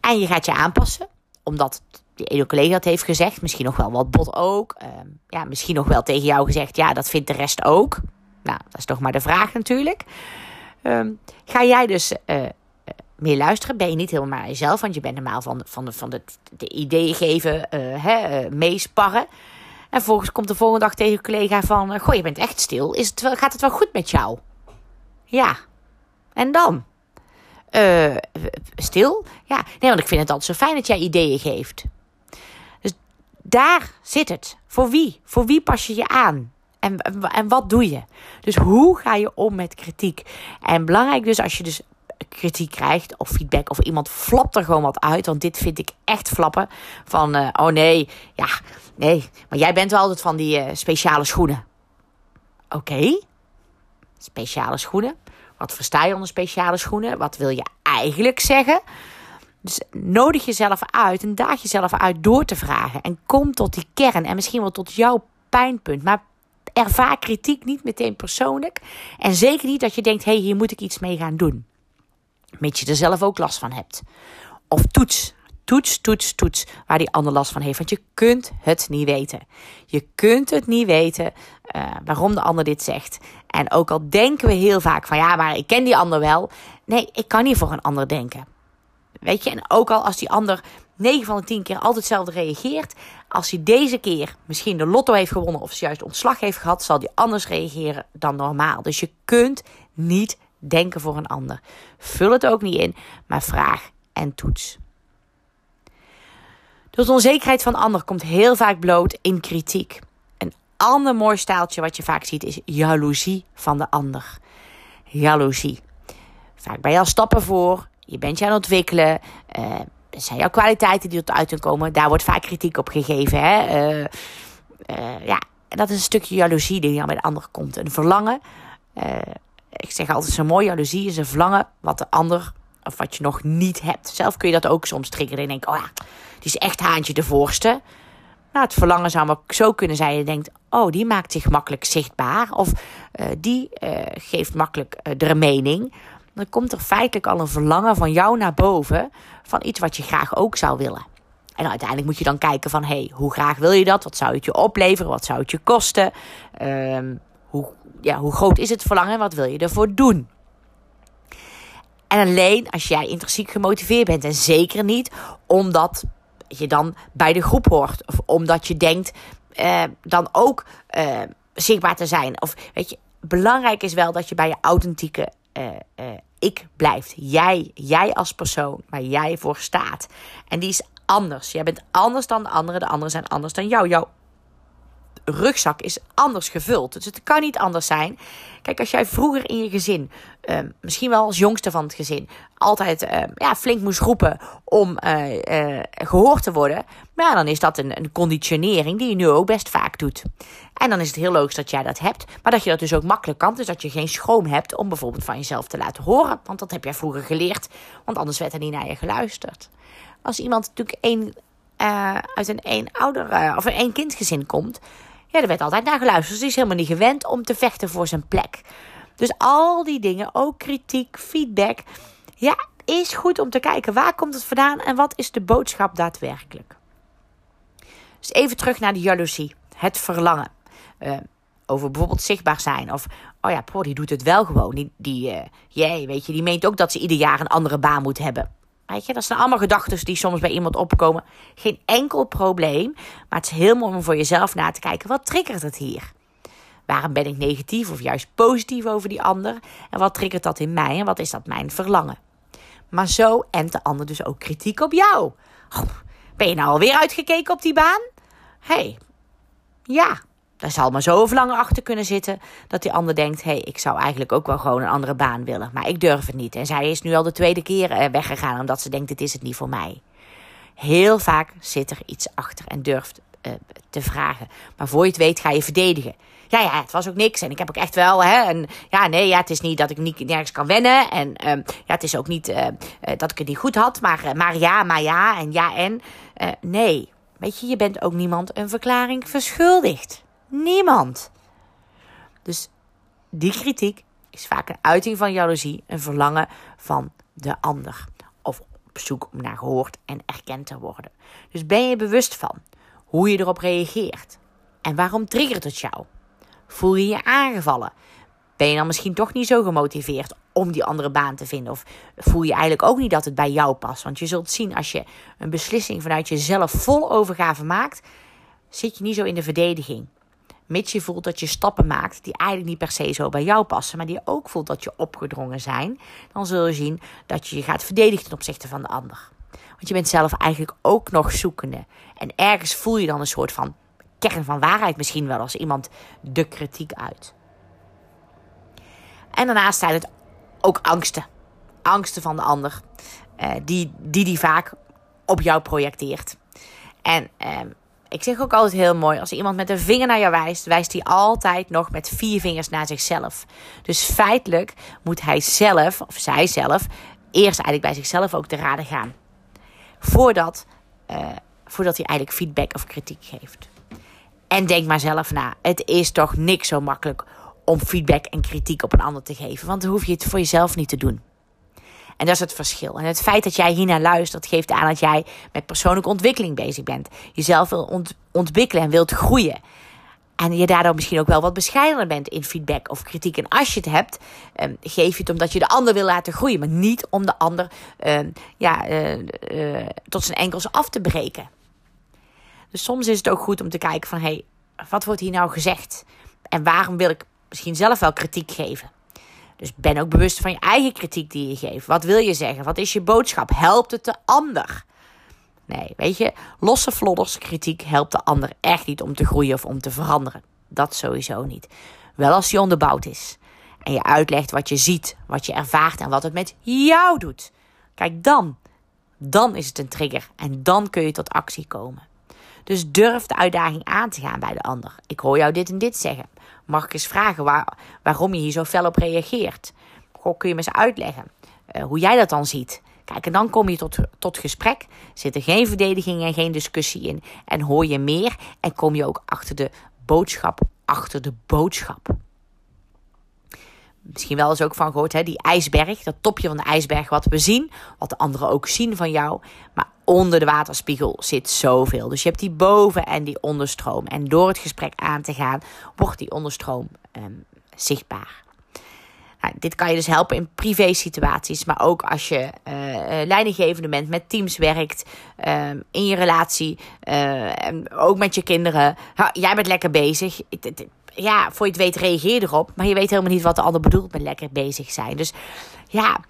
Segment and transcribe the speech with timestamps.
[0.00, 1.06] En je gaat je aanpassen,
[1.42, 1.82] omdat
[2.14, 3.42] die ene collega heeft gezegd.
[3.42, 4.74] Misschien nog wel wat bot ook.
[4.78, 7.98] Ehm, ja, misschien nog wel tegen jou gezegd, ja, dat vindt de rest ook.
[8.42, 10.04] Nou, dat is toch maar de vraag natuurlijk.
[10.82, 12.42] Um, ga jij dus uh,
[13.16, 13.76] meer luisteren?
[13.76, 16.22] Ben je niet helemaal maar jezelf, want je bent normaal van, van, de, van de,
[16.56, 17.68] de ideeën geven,
[18.00, 19.26] hè, meesparren.
[19.90, 21.98] En vervolgens komt de volgende dag tegen je collega van...
[22.00, 22.92] Goh, je bent echt stil.
[22.92, 24.38] Is het wel, gaat het wel goed met jou?
[25.24, 25.56] Ja.
[26.32, 26.84] En dan?
[28.74, 29.24] Stil?
[29.44, 29.56] Ja.
[29.56, 31.84] Nee, want ik vind het altijd zo fijn dat jij ideeën geeft.
[33.52, 34.56] Daar zit het.
[34.66, 35.20] Voor wie?
[35.24, 36.52] Voor wie pas je je aan?
[36.78, 36.96] En,
[37.32, 38.02] en wat doe je?
[38.40, 40.22] Dus hoe ga je om met kritiek?
[40.60, 41.80] En belangrijk dus als je dus
[42.28, 45.26] kritiek krijgt of feedback of iemand flapt er gewoon wat uit.
[45.26, 46.68] Want dit vind ik echt flappen.
[47.04, 48.48] Van, uh, oh nee, ja,
[48.94, 49.28] nee.
[49.48, 51.64] Maar jij bent wel altijd van die uh, speciale schoenen.
[52.68, 53.20] Oké,
[54.18, 55.14] speciale schoenen.
[55.58, 57.18] Wat versta je onder speciale schoenen?
[57.18, 58.80] Wat wil je eigenlijk zeggen?
[59.62, 63.00] Dus nodig jezelf uit en daag jezelf uit door te vragen.
[63.00, 66.02] En kom tot die kern en misschien wel tot jouw pijnpunt.
[66.02, 66.22] Maar
[66.72, 68.80] ervaar kritiek niet meteen persoonlijk.
[69.18, 71.64] En zeker niet dat je denkt: hé, hey, hier moet ik iets mee gaan doen.
[72.58, 74.02] Mits je er zelf ook last van hebt.
[74.68, 75.34] Of toets.
[75.64, 77.78] Toets, toets, toets waar die ander last van heeft.
[77.78, 79.40] Want je kunt het niet weten.
[79.86, 81.32] Je kunt het niet weten
[81.76, 83.18] uh, waarom de ander dit zegt.
[83.46, 86.50] En ook al denken we heel vaak van ja, maar ik ken die ander wel.
[86.84, 88.46] Nee, ik kan niet voor een ander denken.
[89.20, 90.60] Weet je, en ook al als die ander
[90.96, 92.94] 9 van de 10 keer altijd hetzelfde reageert.
[93.28, 96.98] Als hij deze keer misschien de lotto heeft gewonnen of juist ontslag heeft gehad, zal
[96.98, 98.82] hij anders reageren dan normaal.
[98.82, 99.62] Dus je kunt
[99.94, 101.60] niet denken voor een ander.
[101.98, 102.94] Vul het ook niet in,
[103.26, 104.78] maar vraag en toets.
[106.90, 109.98] Dus onzekerheid van de ander komt heel vaak bloot in kritiek.
[110.38, 114.38] Een ander mooi staaltje wat je vaak ziet is jaloezie van de ander.
[115.04, 115.80] Jaloezie.
[116.54, 119.20] Vaak ben je al stappen voor, je bent je aan het ontwikkelen.
[119.58, 119.80] Uh,
[120.10, 121.92] zijn jouw kwaliteiten die tot uit komen.
[121.92, 123.40] Daar wordt vaak kritiek op gegeven.
[123.40, 123.66] Hè?
[123.98, 124.06] Uh,
[124.86, 127.76] uh, ja, dat is een stukje jaloezie die dan bij de ander komt.
[127.76, 128.40] Een verlangen.
[129.70, 133.22] Ik zeg altijd zo mooi, jaloezie is een verlangen wat de ander, of wat je
[133.22, 134.08] nog niet hebt.
[134.08, 135.90] Zelf kun je dat ook soms triggeren en denken, oh ja,
[136.38, 137.80] die is echt haantje de voorste.
[138.52, 140.16] Nou, het verlangen zou maar zo kunnen zijn.
[140.16, 142.50] Je denkt, oh, die maakt zich makkelijk zichtbaar.
[142.50, 142.72] Of
[143.38, 143.68] die
[144.14, 145.92] geeft makkelijk uh, de mening.
[146.34, 149.10] Dan komt er feitelijk al een verlangen van jou naar boven.
[149.42, 151.06] Van iets wat je graag ook zou willen.
[151.54, 154.04] En uiteindelijk moet je dan kijken van, hey, hoe graag wil je dat?
[154.04, 155.10] Wat zou het je opleveren?
[155.10, 156.12] Wat zou het je kosten?
[156.62, 157.68] Um, hoe,
[158.00, 159.18] ja, hoe groot is het verlangen?
[159.18, 160.28] Wat wil je ervoor doen?
[162.08, 164.24] En alleen als jij intrinsiek gemotiveerd bent.
[164.24, 165.10] En zeker niet
[165.46, 166.04] omdat
[166.48, 168.06] je dan bij de groep hoort.
[168.06, 169.12] Of omdat je denkt
[169.60, 170.64] uh, dan ook
[170.96, 171.20] uh,
[171.54, 172.42] zichtbaar te zijn.
[172.42, 176.06] Of weet je, belangrijk is wel dat je bij je authentieke uh,
[176.38, 177.12] ik blijft.
[177.16, 180.06] Jij, jij als persoon, waar jij voor staat.
[180.48, 181.52] En die is anders.
[181.52, 182.80] Jij bent anders dan de anderen.
[182.80, 183.88] De anderen zijn anders dan jou.
[183.88, 184.08] Jouw
[185.24, 186.92] rugzak is anders gevuld.
[186.92, 188.18] Dus het kan niet anders zijn.
[188.62, 190.10] Kijk, als jij vroeger in je gezin,
[190.44, 194.98] uh, misschien wel als jongste van het gezin, altijd uh, ja, flink moest roepen om
[195.04, 199.46] uh, gehoord te worden, maar dan is dat een, een conditionering die je nu ook
[199.46, 200.22] best vaak doet.
[200.74, 202.94] En dan is het heel logisch dat jij dat hebt, maar dat je dat dus
[202.94, 203.54] ook makkelijk kan.
[203.54, 206.40] Dus dat je geen schroom hebt om bijvoorbeeld van jezelf te laten horen.
[206.44, 207.68] Want dat heb jij vroeger geleerd,
[208.04, 209.68] want anders werd er niet naar je geluisterd.
[210.22, 211.34] Als iemand natuurlijk een,
[212.34, 214.80] uit een één ouder of een één kindgezin komt,
[215.32, 216.28] ja, er werd altijd naar geluisterd.
[216.28, 218.60] Dus die is helemaal niet gewend om te vechten voor zijn plek.
[219.16, 221.78] Dus al die dingen, ook kritiek, feedback.
[222.34, 225.96] Ja, is goed om te kijken waar komt het vandaan en wat is de boodschap
[225.96, 226.76] daadwerkelijk.
[228.18, 230.50] Dus even terug naar de jaloezie, het verlangen.
[231.00, 231.16] Uh,
[231.66, 232.92] over bijvoorbeeld zichtbaar zijn.
[232.92, 233.06] Of,
[233.40, 234.74] oh ja, poh, die doet het wel gewoon.
[234.74, 238.02] Die, die jij, weet je, die meent ook dat ze ieder jaar een andere baan
[238.02, 238.50] moet hebben.
[238.86, 241.24] Weet je, dat zijn allemaal gedachten die soms bij iemand opkomen.
[241.54, 242.92] Geen enkel probleem.
[243.28, 245.08] Maar het is heel mooi om voor jezelf na te kijken.
[245.08, 246.12] Wat triggert het hier?
[246.86, 249.58] Waarom ben ik negatief of juist positief over die ander?
[249.90, 250.98] En wat triggert dat in mij?
[250.98, 252.18] En wat is dat mijn verlangen?
[252.88, 255.32] Maar zo ent de ander dus ook kritiek op jou.
[256.36, 258.00] ben je nou alweer uitgekeken op die baan?
[258.60, 258.98] Hey,
[259.82, 260.20] ja,
[260.62, 263.78] daar zal maar zo lang achter kunnen zitten dat die ander denkt: hé, hey, ik
[263.78, 266.54] zou eigenlijk ook wel gewoon een andere baan willen, maar ik durf het niet.
[266.54, 269.32] En zij is nu al de tweede keer eh, weggegaan omdat ze denkt: dit is
[269.32, 270.00] het niet voor mij.
[270.74, 273.52] Heel vaak zit er iets achter en durft uh,
[273.90, 274.48] te vragen.
[274.76, 276.14] Maar voor je het weet ga je verdedigen.
[276.48, 277.42] Ja, ja, het was ook niks.
[277.42, 278.24] En ik heb ook echt wel.
[278.24, 281.10] Hè, en ja, nee, ja, het is niet dat ik niet nergens kan wennen.
[281.10, 282.66] En uh, ja, het is ook niet uh,
[283.16, 284.00] dat ik het niet goed had.
[284.00, 285.38] Maar, maar ja, maar ja.
[285.38, 286.00] En ja, en.
[286.60, 287.10] nee.
[287.38, 290.22] Weet je, je bent ook niemand een verklaring verschuldigd.
[290.52, 291.30] Niemand.
[292.42, 292.68] Dus
[293.30, 298.04] die kritiek is vaak een uiting van jaloezie, een verlangen van de ander.
[298.42, 301.10] Of op zoek om naar gehoord en erkend te worden.
[301.50, 302.58] Dus ben je bewust van
[303.04, 304.38] hoe je erop reageert?
[304.80, 306.04] En waarom triggert het jou?
[306.66, 307.92] Voel je je aangevallen?
[308.56, 311.72] Ben je dan misschien toch niet zo gemotiveerd om die andere baan te vinden?
[311.72, 311.84] Of
[312.16, 314.02] voel je eigenlijk ook niet dat het bij jou past?
[314.02, 315.04] Want je zult zien als je
[315.38, 318.08] een beslissing vanuit jezelf vol overgave maakt,
[318.68, 320.06] zit je niet zo in de verdediging.
[320.72, 323.64] Mits je voelt dat je stappen maakt die eigenlijk niet per se zo bij jou
[323.64, 326.00] passen, maar die je ook voelt dat je opgedrongen zijn,
[326.32, 329.28] dan zul je zien dat je je gaat verdedigen ten opzichte van de ander.
[329.50, 331.84] Want je bent zelf eigenlijk ook nog zoekende.
[332.16, 333.76] En ergens voel je dan een soort van
[334.18, 335.88] kern van waarheid misschien wel als iemand
[336.20, 337.34] de kritiek uit.
[339.30, 340.08] En daarnaast zijn het
[340.60, 341.26] ook angsten.
[341.82, 342.80] Angsten van de ander.
[343.40, 344.74] Uh, die, die die vaak
[345.26, 346.36] op jou projecteert.
[347.02, 347.60] En uh,
[348.12, 350.92] ik zeg ook altijd heel mooi: als iemand met een vinger naar jou wijst, wijst
[350.92, 353.46] hij altijd nog met vier vingers naar zichzelf.
[353.82, 356.86] Dus feitelijk moet hij zelf, of zij zelf,
[357.30, 359.14] eerst eigenlijk bij zichzelf ook te raden gaan.
[359.98, 360.66] Voordat,
[361.10, 361.16] uh,
[361.66, 363.68] voordat hij eigenlijk feedback of kritiek geeft.
[364.48, 367.24] En denk maar zelf na: het is toch niks zo makkelijk
[367.64, 369.66] om feedback en kritiek op een ander te geven.
[369.66, 371.20] Want dan hoef je het voor jezelf niet te doen.
[372.22, 372.98] En dat is het verschil.
[372.98, 376.84] En het feit dat jij hiernaar luistert, geeft aan dat jij met persoonlijke ontwikkeling bezig
[376.84, 377.08] bent.
[377.32, 379.60] Jezelf wil ontwikkelen en wilt groeien.
[380.36, 383.36] En je daardoor misschien ook wel wat bescheidener bent in feedback of kritiek.
[383.36, 384.18] En als je het hebt,
[384.60, 386.58] um, geef je het omdat je de ander wil laten groeien.
[386.58, 387.70] Maar niet om de ander
[388.06, 389.18] um, ja, uh,
[389.50, 391.50] uh, tot zijn enkels af te breken.
[392.70, 394.20] Dus soms is het ook goed om te kijken van...
[394.20, 394.44] hé, hey,
[394.88, 396.04] wat wordt hier nou gezegd?
[396.42, 398.90] En waarom wil ik misschien zelf wel kritiek geven?
[399.56, 401.86] Dus ben ook bewust van je eigen kritiek die je geeft.
[401.86, 402.64] Wat wil je zeggen?
[402.64, 403.50] Wat is je boodschap?
[403.54, 404.84] Helpt het de ander?
[405.64, 409.64] Nee, weet je, losse flodders kritiek helpt de ander echt niet om te groeien of
[409.64, 410.42] om te veranderen.
[410.68, 411.68] Dat sowieso niet.
[412.14, 413.38] Wel als die onderbouwd is.
[413.82, 417.52] En je uitlegt wat je ziet, wat je ervaart en wat het met jou doet.
[417.94, 418.56] Kijk dan,
[419.16, 422.02] dan is het een trigger en dan kun je tot actie komen.
[422.64, 424.94] Dus durf de uitdaging aan te gaan bij de ander.
[425.06, 426.26] Ik hoor jou dit en dit zeggen.
[426.72, 429.72] Mag ik eens vragen waar, waarom je hier zo fel op reageert?
[430.12, 431.24] Goh, kun je me eens uitleggen
[431.72, 432.82] uh, hoe jij dat dan ziet?
[433.04, 434.86] Kijk, en dan kom je tot, tot gesprek.
[435.14, 437.22] Zit er geen verdediging en geen discussie in.
[437.44, 439.70] En hoor je meer en kom je ook achter de
[440.06, 442.08] boodschap, achter de boodschap.
[444.02, 447.24] Misschien wel eens ook van gehoord, hè, die ijsberg, dat topje van de ijsberg wat
[447.24, 449.40] we zien, wat de anderen ook zien van jou.
[449.74, 452.08] Maar onder de waterspiegel zit zoveel.
[452.08, 454.06] Dus je hebt die boven- en die onderstroom.
[454.06, 455.60] En door het gesprek aan te gaan,
[455.96, 457.32] wordt die onderstroom ehm,
[457.76, 458.42] zichtbaar.
[459.40, 462.72] Nou, dit kan je dus helpen in privé situaties, maar ook als je uh,
[463.26, 465.04] leidinggevende bent, met teams werkt,
[465.44, 466.78] uh, in je relatie,
[467.08, 467.50] uh,
[467.96, 468.96] ook met je kinderen.
[469.32, 470.40] Jij bent lekker bezig.
[471.14, 473.80] Ja, voor je het weet reageer erop, maar je weet helemaal niet wat de ander
[473.80, 475.16] bedoelt met lekker bezig zijn.
[475.16, 475.32] Dus
[475.88, 476.20] ja,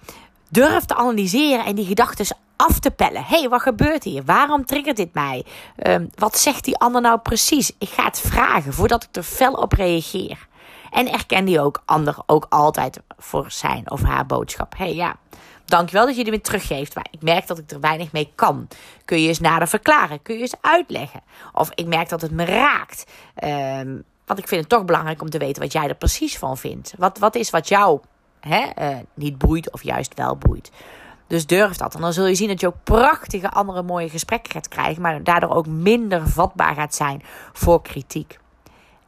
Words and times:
durf 0.49 0.85
te 0.85 0.95
analyseren 0.95 1.65
en 1.65 1.75
die 1.75 1.87
gedachten 1.87 2.37
af 2.57 2.79
te 2.79 2.91
pellen. 2.91 3.25
Hé, 3.25 3.39
hey, 3.39 3.49
wat 3.49 3.63
gebeurt 3.63 4.05
hier? 4.05 4.25
Waarom 4.25 4.67
triggert 4.67 4.97
dit 4.97 5.15
mij? 5.15 5.45
Uh, 5.87 5.97
wat 6.15 6.39
zegt 6.39 6.65
die 6.65 6.79
ander 6.79 7.01
nou 7.01 7.19
precies? 7.19 7.73
Ik 7.79 7.89
ga 7.89 8.05
het 8.05 8.21
vragen 8.21 8.73
voordat 8.73 9.03
ik 9.03 9.17
er 9.17 9.23
fel 9.23 9.53
op 9.53 9.73
reageer. 9.73 10.47
En 10.91 11.13
erken 11.13 11.45
die 11.45 11.61
ook 11.61 11.83
ander 11.85 12.17
ook 12.27 12.47
altijd 12.49 13.01
voor 13.19 13.51
zijn 13.51 13.91
of 13.91 14.03
haar 14.03 14.27
boodschap. 14.27 14.77
hey, 14.77 14.95
ja, 14.95 15.17
dankjewel 15.65 16.07
dat 16.07 16.17
je 16.17 16.23
die 16.23 16.33
me 16.33 16.41
teruggeeft. 16.41 16.95
Maar 16.95 17.07
ik 17.11 17.23
merk 17.23 17.47
dat 17.47 17.59
ik 17.59 17.71
er 17.71 17.81
weinig 17.81 18.13
mee 18.13 18.33
kan. 18.35 18.69
Kun 19.05 19.21
je 19.21 19.29
eens 19.29 19.41
nader 19.41 19.69
verklaren? 19.69 20.23
Kun 20.23 20.35
je 20.35 20.41
eens 20.41 20.55
uitleggen? 20.61 21.23
Of 21.53 21.71
ik 21.75 21.87
merk 21.87 22.09
dat 22.09 22.21
het 22.21 22.31
me 22.31 22.45
raakt. 22.45 23.05
Um, 23.45 24.05
want 24.27 24.39
ik 24.39 24.49
vind 24.49 24.61
het 24.61 24.71
toch 24.71 24.85
belangrijk 24.85 25.23
om 25.23 25.31
te 25.31 25.39
weten 25.39 25.63
wat 25.63 25.73
jij 25.73 25.89
er 25.89 25.95
precies 25.95 26.39
van 26.39 26.59
vindt. 26.59 26.95
Wat, 26.99 27.19
wat 27.19 27.35
is 27.35 27.51
wat 27.51 27.69
jou 27.69 28.01
hè, 28.41 28.67
uh, 28.79 28.99
niet 29.15 29.39
boeit 29.39 29.73
of 29.73 29.83
juist 29.83 30.15
wel 30.15 30.37
boeit. 30.37 30.71
Dus 31.27 31.47
durf 31.47 31.77
dat. 31.77 31.95
En 31.95 32.01
dan 32.01 32.13
zul 32.13 32.27
je 32.27 32.35
zien 32.35 32.49
dat 32.49 32.61
je 32.61 32.67
ook 32.67 32.85
prachtige 32.85 33.51
andere 33.51 33.83
mooie 33.83 34.09
gesprekken 34.09 34.53
gaat 34.53 34.69
krijgen. 34.69 35.03
Maar 35.03 35.25
daardoor 35.25 35.55
ook 35.55 35.67
minder 35.67 36.29
vatbaar 36.29 36.75
gaat 36.75 36.95
zijn 36.95 37.23
voor 37.53 37.83
kritiek. 37.83 38.39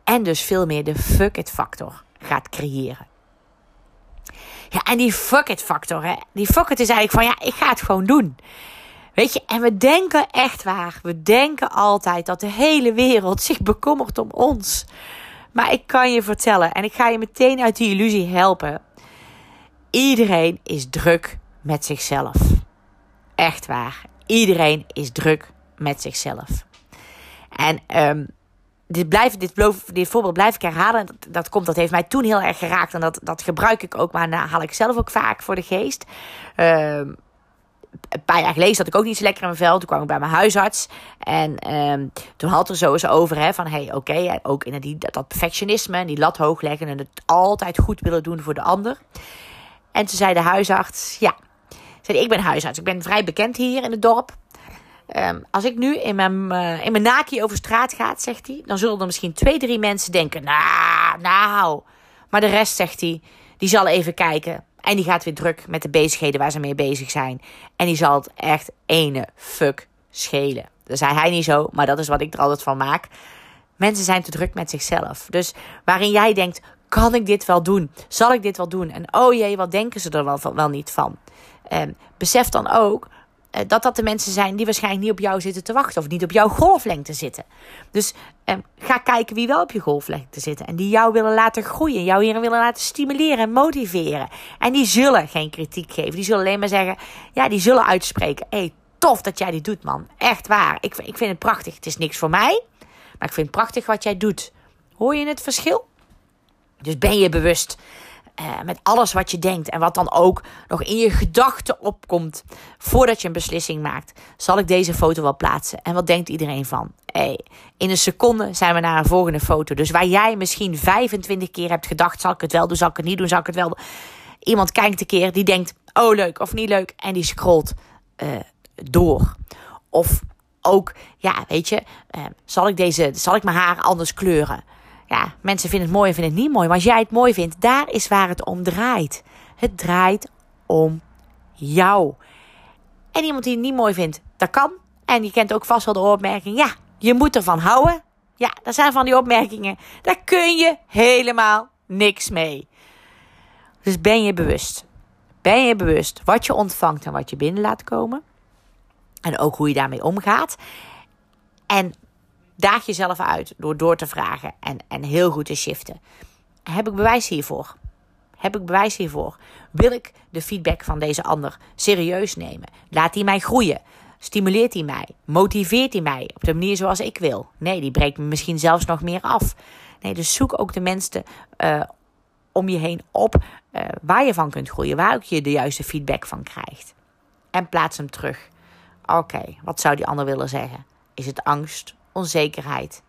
En 0.04 0.22
dus 0.22 0.40
veel 0.40 0.66
meer 0.66 0.84
de 0.84 0.94
fuck 0.94 1.36
it 1.36 1.50
factor 1.50 2.02
gaat 2.18 2.48
creëren. 2.48 3.06
Ja, 4.68 4.82
en 4.82 4.98
die 4.98 5.12
fuck 5.12 5.48
it 5.48 5.62
factor, 5.62 6.04
hè, 6.04 6.14
die 6.32 6.46
fuck 6.46 6.68
it 6.68 6.80
is 6.80 6.88
eigenlijk 6.88 7.10
van 7.10 7.24
ja, 7.24 7.48
ik 7.48 7.54
ga 7.54 7.68
het 7.68 7.82
gewoon 7.82 8.04
doen. 8.04 8.36
Weet 9.14 9.32
je, 9.32 9.42
en 9.46 9.60
we 9.60 9.76
denken 9.76 10.30
echt 10.30 10.62
waar. 10.62 10.98
We 11.02 11.22
denken 11.22 11.70
altijd 11.70 12.26
dat 12.26 12.40
de 12.40 12.46
hele 12.46 12.92
wereld 12.92 13.42
zich 13.50 13.60
bekommert 13.60 14.18
om 14.18 14.30
ons. 14.30 14.84
Maar 15.52 15.72
ik 15.72 15.86
kan 15.86 16.12
je 16.12 16.22
vertellen, 16.22 16.72
en 16.72 16.84
ik 16.84 16.92
ga 16.92 17.08
je 17.08 17.18
meteen 17.18 17.60
uit 17.60 17.76
die 17.76 17.90
illusie 17.90 18.26
helpen. 18.26 18.80
Iedereen 19.90 20.60
is 20.62 20.86
druk 20.90 21.38
met 21.60 21.84
zichzelf. 21.84 22.36
Echt 23.34 23.66
waar. 23.66 24.02
Iedereen 24.26 24.84
is 24.92 25.12
druk 25.12 25.50
met 25.76 26.02
zichzelf. 26.02 26.64
En 27.48 27.80
um, 27.96 28.26
dit, 28.86 29.08
blijf, 29.08 29.36
dit, 29.36 29.54
dit 29.92 30.08
voorbeeld 30.08 30.34
blijf 30.34 30.54
ik 30.54 30.62
herhalen. 30.62 31.06
Dat, 31.28 31.48
komt, 31.48 31.66
dat 31.66 31.76
heeft 31.76 31.90
mij 31.90 32.02
toen 32.02 32.24
heel 32.24 32.40
erg 32.40 32.58
geraakt. 32.58 32.94
En 32.94 33.00
dat, 33.00 33.18
dat 33.22 33.42
gebruik 33.42 33.82
ik 33.82 33.98
ook, 33.98 34.12
maar 34.12 34.32
haal 34.32 34.62
ik 34.62 34.72
zelf 34.72 34.96
ook 34.96 35.10
vaak 35.10 35.42
voor 35.42 35.54
de 35.54 35.62
geest. 35.62 36.04
Uh, 36.56 37.00
een 38.08 38.24
paar 38.24 38.40
jaar 38.40 38.52
geleden 38.52 38.74
zat 38.74 38.86
ik 38.86 38.94
ook 38.94 39.04
niet 39.04 39.16
zo 39.16 39.22
lekker 39.22 39.42
in 39.42 39.48
mijn 39.48 39.60
vel. 39.60 39.78
Toen 39.78 39.88
kwam 39.88 40.00
ik 40.00 40.06
bij 40.06 40.18
mijn 40.18 40.30
huisarts. 40.30 40.88
En 41.18 41.74
um, 41.74 42.12
toen 42.36 42.50
had 42.50 42.68
er 42.68 42.76
zo 42.76 42.92
eens 42.92 43.06
over 43.06 43.38
hè, 43.38 43.54
van... 43.54 43.66
Hey, 43.66 43.94
oké, 43.94 44.38
ook 44.42 44.64
in 44.64 44.80
die, 44.80 44.98
dat 44.98 45.28
perfectionisme 45.28 45.96
en 45.96 46.06
die 46.06 46.18
lat 46.18 46.36
hoog 46.36 46.60
leggen... 46.60 46.88
en 46.88 46.98
het 46.98 47.22
altijd 47.26 47.78
goed 47.78 48.00
willen 48.00 48.22
doen 48.22 48.40
voor 48.40 48.54
de 48.54 48.62
ander. 48.62 48.98
En 49.92 50.06
toen 50.06 50.16
zei 50.16 50.34
de 50.34 50.40
huisarts... 50.40 51.16
Ja, 51.18 51.36
zei, 52.02 52.18
ik 52.18 52.28
ben 52.28 52.40
huisarts. 52.40 52.78
Ik 52.78 52.84
ben 52.84 53.02
vrij 53.02 53.24
bekend 53.24 53.56
hier 53.56 53.82
in 53.82 53.90
het 53.90 54.02
dorp. 54.02 54.36
Um, 55.16 55.44
als 55.50 55.64
ik 55.64 55.76
nu 55.76 55.96
in 55.98 56.14
mijn, 56.14 56.52
uh, 56.52 56.84
in 56.84 56.92
mijn 56.92 57.04
naki 57.04 57.42
over 57.42 57.56
straat 57.56 57.92
ga, 57.92 58.14
zegt 58.16 58.46
hij, 58.46 58.62
dan 58.64 58.78
zullen 58.78 59.00
er 59.00 59.06
misschien 59.06 59.32
twee, 59.32 59.58
drie 59.58 59.78
mensen 59.78 60.12
denken: 60.12 60.44
Nou, 60.44 61.20
nou. 61.20 61.82
Maar 62.30 62.40
de 62.40 62.46
rest, 62.46 62.76
zegt 62.76 63.00
hij, 63.00 63.20
die 63.56 63.68
zal 63.68 63.86
even 63.86 64.14
kijken. 64.14 64.64
En 64.84 64.96
die 64.96 65.04
gaat 65.04 65.24
weer 65.24 65.34
druk 65.34 65.64
met 65.68 65.82
de 65.82 65.88
bezigheden 65.88 66.40
waar 66.40 66.50
ze 66.50 66.58
mee 66.58 66.74
bezig 66.74 67.10
zijn. 67.10 67.40
En 67.76 67.86
die 67.86 67.96
zal 67.96 68.14
het 68.14 68.30
echt 68.34 68.70
ene 68.86 69.26
fuck 69.34 69.88
schelen. 70.10 70.68
Dat 70.84 70.98
zei 70.98 71.14
hij 71.14 71.30
niet 71.30 71.44
zo, 71.44 71.68
maar 71.72 71.86
dat 71.86 71.98
is 71.98 72.08
wat 72.08 72.20
ik 72.20 72.34
er 72.34 72.40
altijd 72.40 72.62
van 72.62 72.76
maak. 72.76 73.08
Mensen 73.76 74.04
zijn 74.04 74.22
te 74.22 74.30
druk 74.30 74.54
met 74.54 74.70
zichzelf. 74.70 75.26
Dus 75.30 75.54
waarin 75.84 76.10
jij 76.10 76.32
denkt: 76.32 76.60
kan 76.88 77.14
ik 77.14 77.26
dit 77.26 77.44
wel 77.44 77.62
doen? 77.62 77.90
Zal 78.08 78.32
ik 78.32 78.42
dit 78.42 78.56
wel 78.56 78.68
doen? 78.68 78.90
En 78.90 79.14
oh 79.14 79.34
jee, 79.34 79.56
wat 79.56 79.70
denken 79.70 80.00
ze 80.00 80.10
er 80.10 80.24
wel, 80.24 80.38
wel 80.54 80.68
niet 80.68 80.90
van? 80.90 81.16
Um, 81.72 81.96
besef 82.16 82.48
dan 82.48 82.70
ook 82.70 83.08
dat 83.66 83.82
dat 83.82 83.96
de 83.96 84.02
mensen 84.02 84.32
zijn 84.32 84.56
die 84.56 84.64
waarschijnlijk 84.64 85.02
niet 85.02 85.12
op 85.12 85.18
jou 85.18 85.40
zitten 85.40 85.64
te 85.64 85.72
wachten 85.72 86.02
of 86.02 86.08
niet 86.08 86.22
op 86.22 86.32
jouw 86.32 86.48
golflengte 86.48 87.12
zitten. 87.12 87.44
Dus 87.90 88.14
eh, 88.44 88.56
ga 88.78 88.98
kijken 88.98 89.34
wie 89.34 89.46
wel 89.46 89.62
op 89.62 89.72
je 89.72 89.80
golflengte 89.80 90.40
zitten 90.40 90.66
en 90.66 90.76
die 90.76 90.88
jou 90.88 91.12
willen 91.12 91.34
laten 91.34 91.62
groeien, 91.62 92.04
jou 92.04 92.24
hier 92.24 92.40
willen 92.40 92.58
laten 92.58 92.82
stimuleren 92.82 93.38
en 93.38 93.52
motiveren. 93.52 94.28
En 94.58 94.72
die 94.72 94.86
zullen 94.86 95.28
geen 95.28 95.50
kritiek 95.50 95.92
geven, 95.92 96.10
die 96.10 96.24
zullen 96.24 96.40
alleen 96.40 96.58
maar 96.58 96.68
zeggen, 96.68 96.96
ja, 97.32 97.48
die 97.48 97.60
zullen 97.60 97.86
uitspreken: 97.86 98.46
hey, 98.50 98.72
tof 98.98 99.20
dat 99.20 99.38
jij 99.38 99.50
dit 99.50 99.64
doet, 99.64 99.82
man. 99.82 100.06
Echt 100.18 100.46
waar. 100.46 100.78
Ik, 100.80 100.96
ik 100.96 101.16
vind 101.16 101.30
het 101.30 101.38
prachtig. 101.38 101.74
Het 101.74 101.86
is 101.86 101.96
niks 101.96 102.18
voor 102.18 102.30
mij, 102.30 102.62
maar 103.18 103.28
ik 103.28 103.34
vind 103.34 103.46
het 103.46 103.56
prachtig 103.56 103.86
wat 103.86 104.02
jij 104.02 104.16
doet. 104.16 104.52
Hoor 104.96 105.16
je 105.16 105.26
het 105.26 105.40
verschil? 105.40 105.86
Dus 106.80 106.98
ben 106.98 107.18
je 107.18 107.28
bewust 107.28 107.76
uh, 108.40 108.62
met 108.64 108.80
alles 108.82 109.12
wat 109.12 109.30
je 109.30 109.38
denkt 109.38 109.70
en 109.70 109.80
wat 109.80 109.94
dan 109.94 110.12
ook 110.12 110.42
nog 110.68 110.82
in 110.82 110.96
je 110.96 111.10
gedachten 111.10 111.80
opkomt 111.80 112.44
voordat 112.78 113.20
je 113.20 113.26
een 113.26 113.32
beslissing 113.32 113.82
maakt, 113.82 114.20
zal 114.36 114.58
ik 114.58 114.68
deze 114.68 114.94
foto 114.94 115.22
wel 115.22 115.36
plaatsen. 115.36 115.82
En 115.82 115.94
wat 115.94 116.06
denkt 116.06 116.28
iedereen 116.28 116.64
van? 116.64 116.92
Hey, 117.06 117.40
in 117.76 117.90
een 117.90 117.96
seconde 117.96 118.54
zijn 118.54 118.74
we 118.74 118.80
naar 118.80 118.98
een 118.98 119.04
volgende 119.04 119.40
foto. 119.40 119.74
Dus 119.74 119.90
waar 119.90 120.06
jij 120.06 120.36
misschien 120.36 120.78
25 120.78 121.50
keer 121.50 121.68
hebt 121.68 121.86
gedacht: 121.86 122.20
zal 122.20 122.32
ik 122.32 122.40
het 122.40 122.52
wel 122.52 122.66
doen, 122.66 122.76
zal 122.76 122.88
ik 122.88 122.96
het 122.96 123.06
niet 123.06 123.18
doen, 123.18 123.28
zal 123.28 123.38
ik 123.38 123.46
het 123.46 123.54
wel 123.54 123.68
doen? 123.68 123.78
Iemand 124.38 124.72
kijkt 124.72 125.00
een 125.00 125.06
keer 125.06 125.32
die 125.32 125.44
denkt: 125.44 125.74
oh 125.92 126.14
leuk 126.14 126.40
of 126.40 126.52
niet 126.52 126.68
leuk, 126.68 126.92
en 126.96 127.12
die 127.12 127.24
scrolt 127.24 127.72
uh, 128.22 128.28
door. 128.74 129.34
Of 129.90 130.20
ook, 130.60 130.92
ja, 131.16 131.44
weet 131.48 131.68
je, 131.68 131.82
uh, 132.18 132.24
zal 132.44 132.68
ik 132.68 132.76
deze, 132.76 133.10
zal 133.14 133.34
ik 133.34 133.42
mijn 133.42 133.56
haar 133.56 133.80
anders 133.80 134.14
kleuren? 134.14 134.64
Ja, 135.06 135.34
mensen 135.40 135.68
vinden 135.68 135.88
het 135.88 135.96
mooi 135.96 136.08
en 136.08 136.14
vinden 136.14 136.32
het 136.32 136.42
niet 136.42 136.52
mooi. 136.52 136.66
Maar 136.66 136.76
als 136.76 136.84
jij 136.84 136.98
het 136.98 137.10
mooi 137.10 137.34
vindt, 137.34 137.60
daar 137.60 137.90
is 137.90 138.08
waar 138.08 138.28
het 138.28 138.44
om 138.44 138.62
draait. 138.62 139.22
Het 139.56 139.78
draait 139.78 140.30
om 140.66 141.00
jou. 141.52 142.14
En 143.12 143.24
iemand 143.24 143.44
die 143.44 143.52
het 143.52 143.62
niet 143.62 143.74
mooi 143.74 143.94
vindt, 143.94 144.20
dat 144.36 144.50
kan. 144.50 144.72
En 145.04 145.24
je 145.24 145.30
kent 145.30 145.52
ook 145.52 145.64
vast 145.64 145.84
wel 145.84 145.94
de 145.94 146.00
opmerking, 146.00 146.56
ja, 146.56 146.74
je 146.98 147.14
moet 147.14 147.36
ervan 147.36 147.58
houden. 147.58 148.02
Ja, 148.36 148.52
dat 148.62 148.74
zijn 148.74 148.92
van 148.92 149.04
die 149.04 149.16
opmerkingen. 149.16 149.78
Daar 150.02 150.18
kun 150.24 150.56
je 150.56 150.76
helemaal 150.86 151.68
niks 151.86 152.30
mee. 152.30 152.68
Dus 153.82 154.00
ben 154.00 154.24
je 154.24 154.34
bewust. 154.34 154.84
Ben 155.42 155.66
je 155.66 155.76
bewust 155.76 156.20
wat 156.24 156.46
je 156.46 156.54
ontvangt 156.54 157.06
en 157.06 157.12
wat 157.12 157.30
je 157.30 157.36
binnen 157.36 157.62
laat 157.62 157.84
komen. 157.84 158.22
En 159.20 159.38
ook 159.38 159.56
hoe 159.56 159.68
je 159.68 159.74
daarmee 159.74 160.04
omgaat. 160.04 160.56
En 161.66 161.94
Daag 162.56 162.86
jezelf 162.86 163.20
uit 163.20 163.54
door 163.56 163.76
door 163.76 163.96
te 163.96 164.06
vragen 164.06 164.54
en, 164.60 164.78
en 164.88 165.02
heel 165.02 165.30
goed 165.30 165.44
te 165.44 165.54
shiften. 165.54 166.00
Heb 166.62 166.88
ik 166.88 166.94
bewijs 166.94 167.28
hiervoor? 167.28 167.76
Heb 168.36 168.56
ik 168.56 168.64
bewijs 168.64 168.96
hiervoor? 168.96 169.36
Wil 169.70 169.92
ik 169.92 170.12
de 170.30 170.42
feedback 170.42 170.84
van 170.84 170.98
deze 170.98 171.22
ander 171.22 171.58
serieus 171.74 172.36
nemen? 172.36 172.68
Laat 172.88 173.14
hij 173.14 173.24
mij 173.24 173.38
groeien? 173.38 173.80
Stimuleert 174.18 174.74
hij 174.74 174.82
mij? 174.82 175.08
Motiveert 175.24 175.92
hij 175.92 176.02
mij 176.02 176.30
op 176.34 176.44
de 176.44 176.52
manier 176.52 176.76
zoals 176.76 177.00
ik 177.00 177.18
wil? 177.18 177.46
Nee, 177.58 177.80
die 177.80 177.90
breekt 177.90 178.18
me 178.18 178.24
misschien 178.24 178.58
zelfs 178.58 178.84
nog 178.84 179.02
meer 179.02 179.20
af. 179.20 179.54
Nee, 180.00 180.14
dus 180.14 180.34
zoek 180.34 180.60
ook 180.60 180.72
de 180.72 180.80
mensen 180.80 181.22
uh, 181.58 181.82
om 182.52 182.68
je 182.68 182.78
heen 182.78 183.00
op 183.10 183.34
uh, 183.72 183.82
waar 184.02 184.24
je 184.24 184.34
van 184.34 184.50
kunt 184.50 184.68
groeien, 184.68 184.96
waar 184.96 185.14
ook 185.14 185.22
je 185.22 185.40
de 185.40 185.50
juiste 185.50 185.84
feedback 185.84 186.26
van 186.26 186.42
krijgt. 186.42 186.94
En 187.50 187.68
plaats 187.68 187.96
hem 187.96 188.10
terug. 188.10 188.48
Oké, 189.06 189.42
wat 189.62 189.80
zou 189.80 189.96
die 189.96 190.06
ander 190.06 190.24
willen 190.24 190.48
zeggen? 190.48 190.84
Is 191.14 191.26
het 191.26 191.44
angst 191.44 191.94
onzekerheid? 192.14 193.02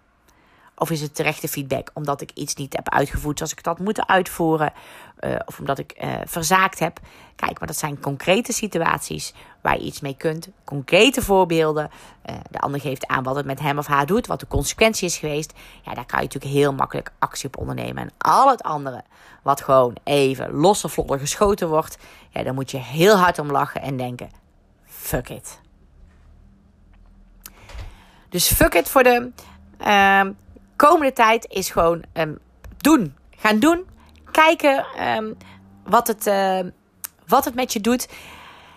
Of 0.77 0.89
is 0.89 1.01
het 1.01 1.15
terechte 1.15 1.47
feedback 1.47 1.91
omdat 1.93 2.21
ik 2.21 2.31
iets 2.33 2.55
niet 2.55 2.75
heb 2.75 2.89
uitgevoerd 2.89 3.37
zoals 3.37 3.53
ik 3.53 3.63
dat 3.63 3.79
moeten 3.79 4.07
uitvoeren? 4.07 4.73
Uh, 5.19 5.35
of 5.45 5.59
omdat 5.59 5.79
ik 5.79 5.95
uh, 6.03 6.13
verzaakt 6.25 6.79
heb? 6.79 6.99
Kijk, 7.35 7.59
maar 7.59 7.67
dat 7.67 7.77
zijn 7.77 7.99
concrete 7.99 8.53
situaties 8.53 9.33
waar 9.61 9.77
je 9.77 9.85
iets 9.85 9.99
mee 9.99 10.15
kunt. 10.17 10.49
Concrete 10.63 11.21
voorbeelden. 11.21 11.89
Uh, 12.29 12.35
de 12.51 12.59
ander 12.59 12.79
geeft 12.79 13.07
aan 13.07 13.23
wat 13.23 13.35
het 13.35 13.45
met 13.45 13.59
hem 13.59 13.77
of 13.77 13.87
haar 13.87 14.05
doet, 14.05 14.27
wat 14.27 14.39
de 14.39 14.47
consequentie 14.47 15.07
is 15.07 15.17
geweest. 15.17 15.53
Ja, 15.81 15.93
daar 15.93 16.05
kan 16.05 16.19
je 16.19 16.25
natuurlijk 16.25 16.53
heel 16.53 16.73
makkelijk 16.73 17.11
actie 17.19 17.47
op 17.47 17.57
ondernemen. 17.57 18.03
En 18.03 18.11
al 18.17 18.49
het 18.49 18.63
andere, 18.63 19.03
wat 19.43 19.61
gewoon 19.61 19.95
even 20.03 20.51
losse 20.51 20.89
vlodder 20.89 21.19
geschoten 21.19 21.67
wordt, 21.67 21.97
ja, 22.29 22.43
daar 22.43 22.53
moet 22.53 22.71
je 22.71 22.77
heel 22.77 23.17
hard 23.17 23.39
om 23.39 23.51
lachen 23.51 23.81
en 23.81 23.97
denken: 23.97 24.29
fuck 24.85 25.29
it. 25.29 25.63
Dus 28.35 28.51
fuck 28.51 28.73
it 28.73 28.89
voor 28.89 29.03
de 29.03 29.31
uh, 29.87 30.21
komende 30.75 31.13
tijd 31.13 31.45
is 31.49 31.69
gewoon 31.69 32.03
um, 32.13 32.39
doen. 32.77 33.15
Gaan 33.37 33.59
doen. 33.59 33.85
kijken 34.31 34.85
ehm, 34.97 35.33
wat, 35.83 36.07
het, 36.07 36.31
wat 37.27 37.45
het 37.45 37.55
met 37.55 37.73
je 37.73 37.81
doet. 37.81 38.07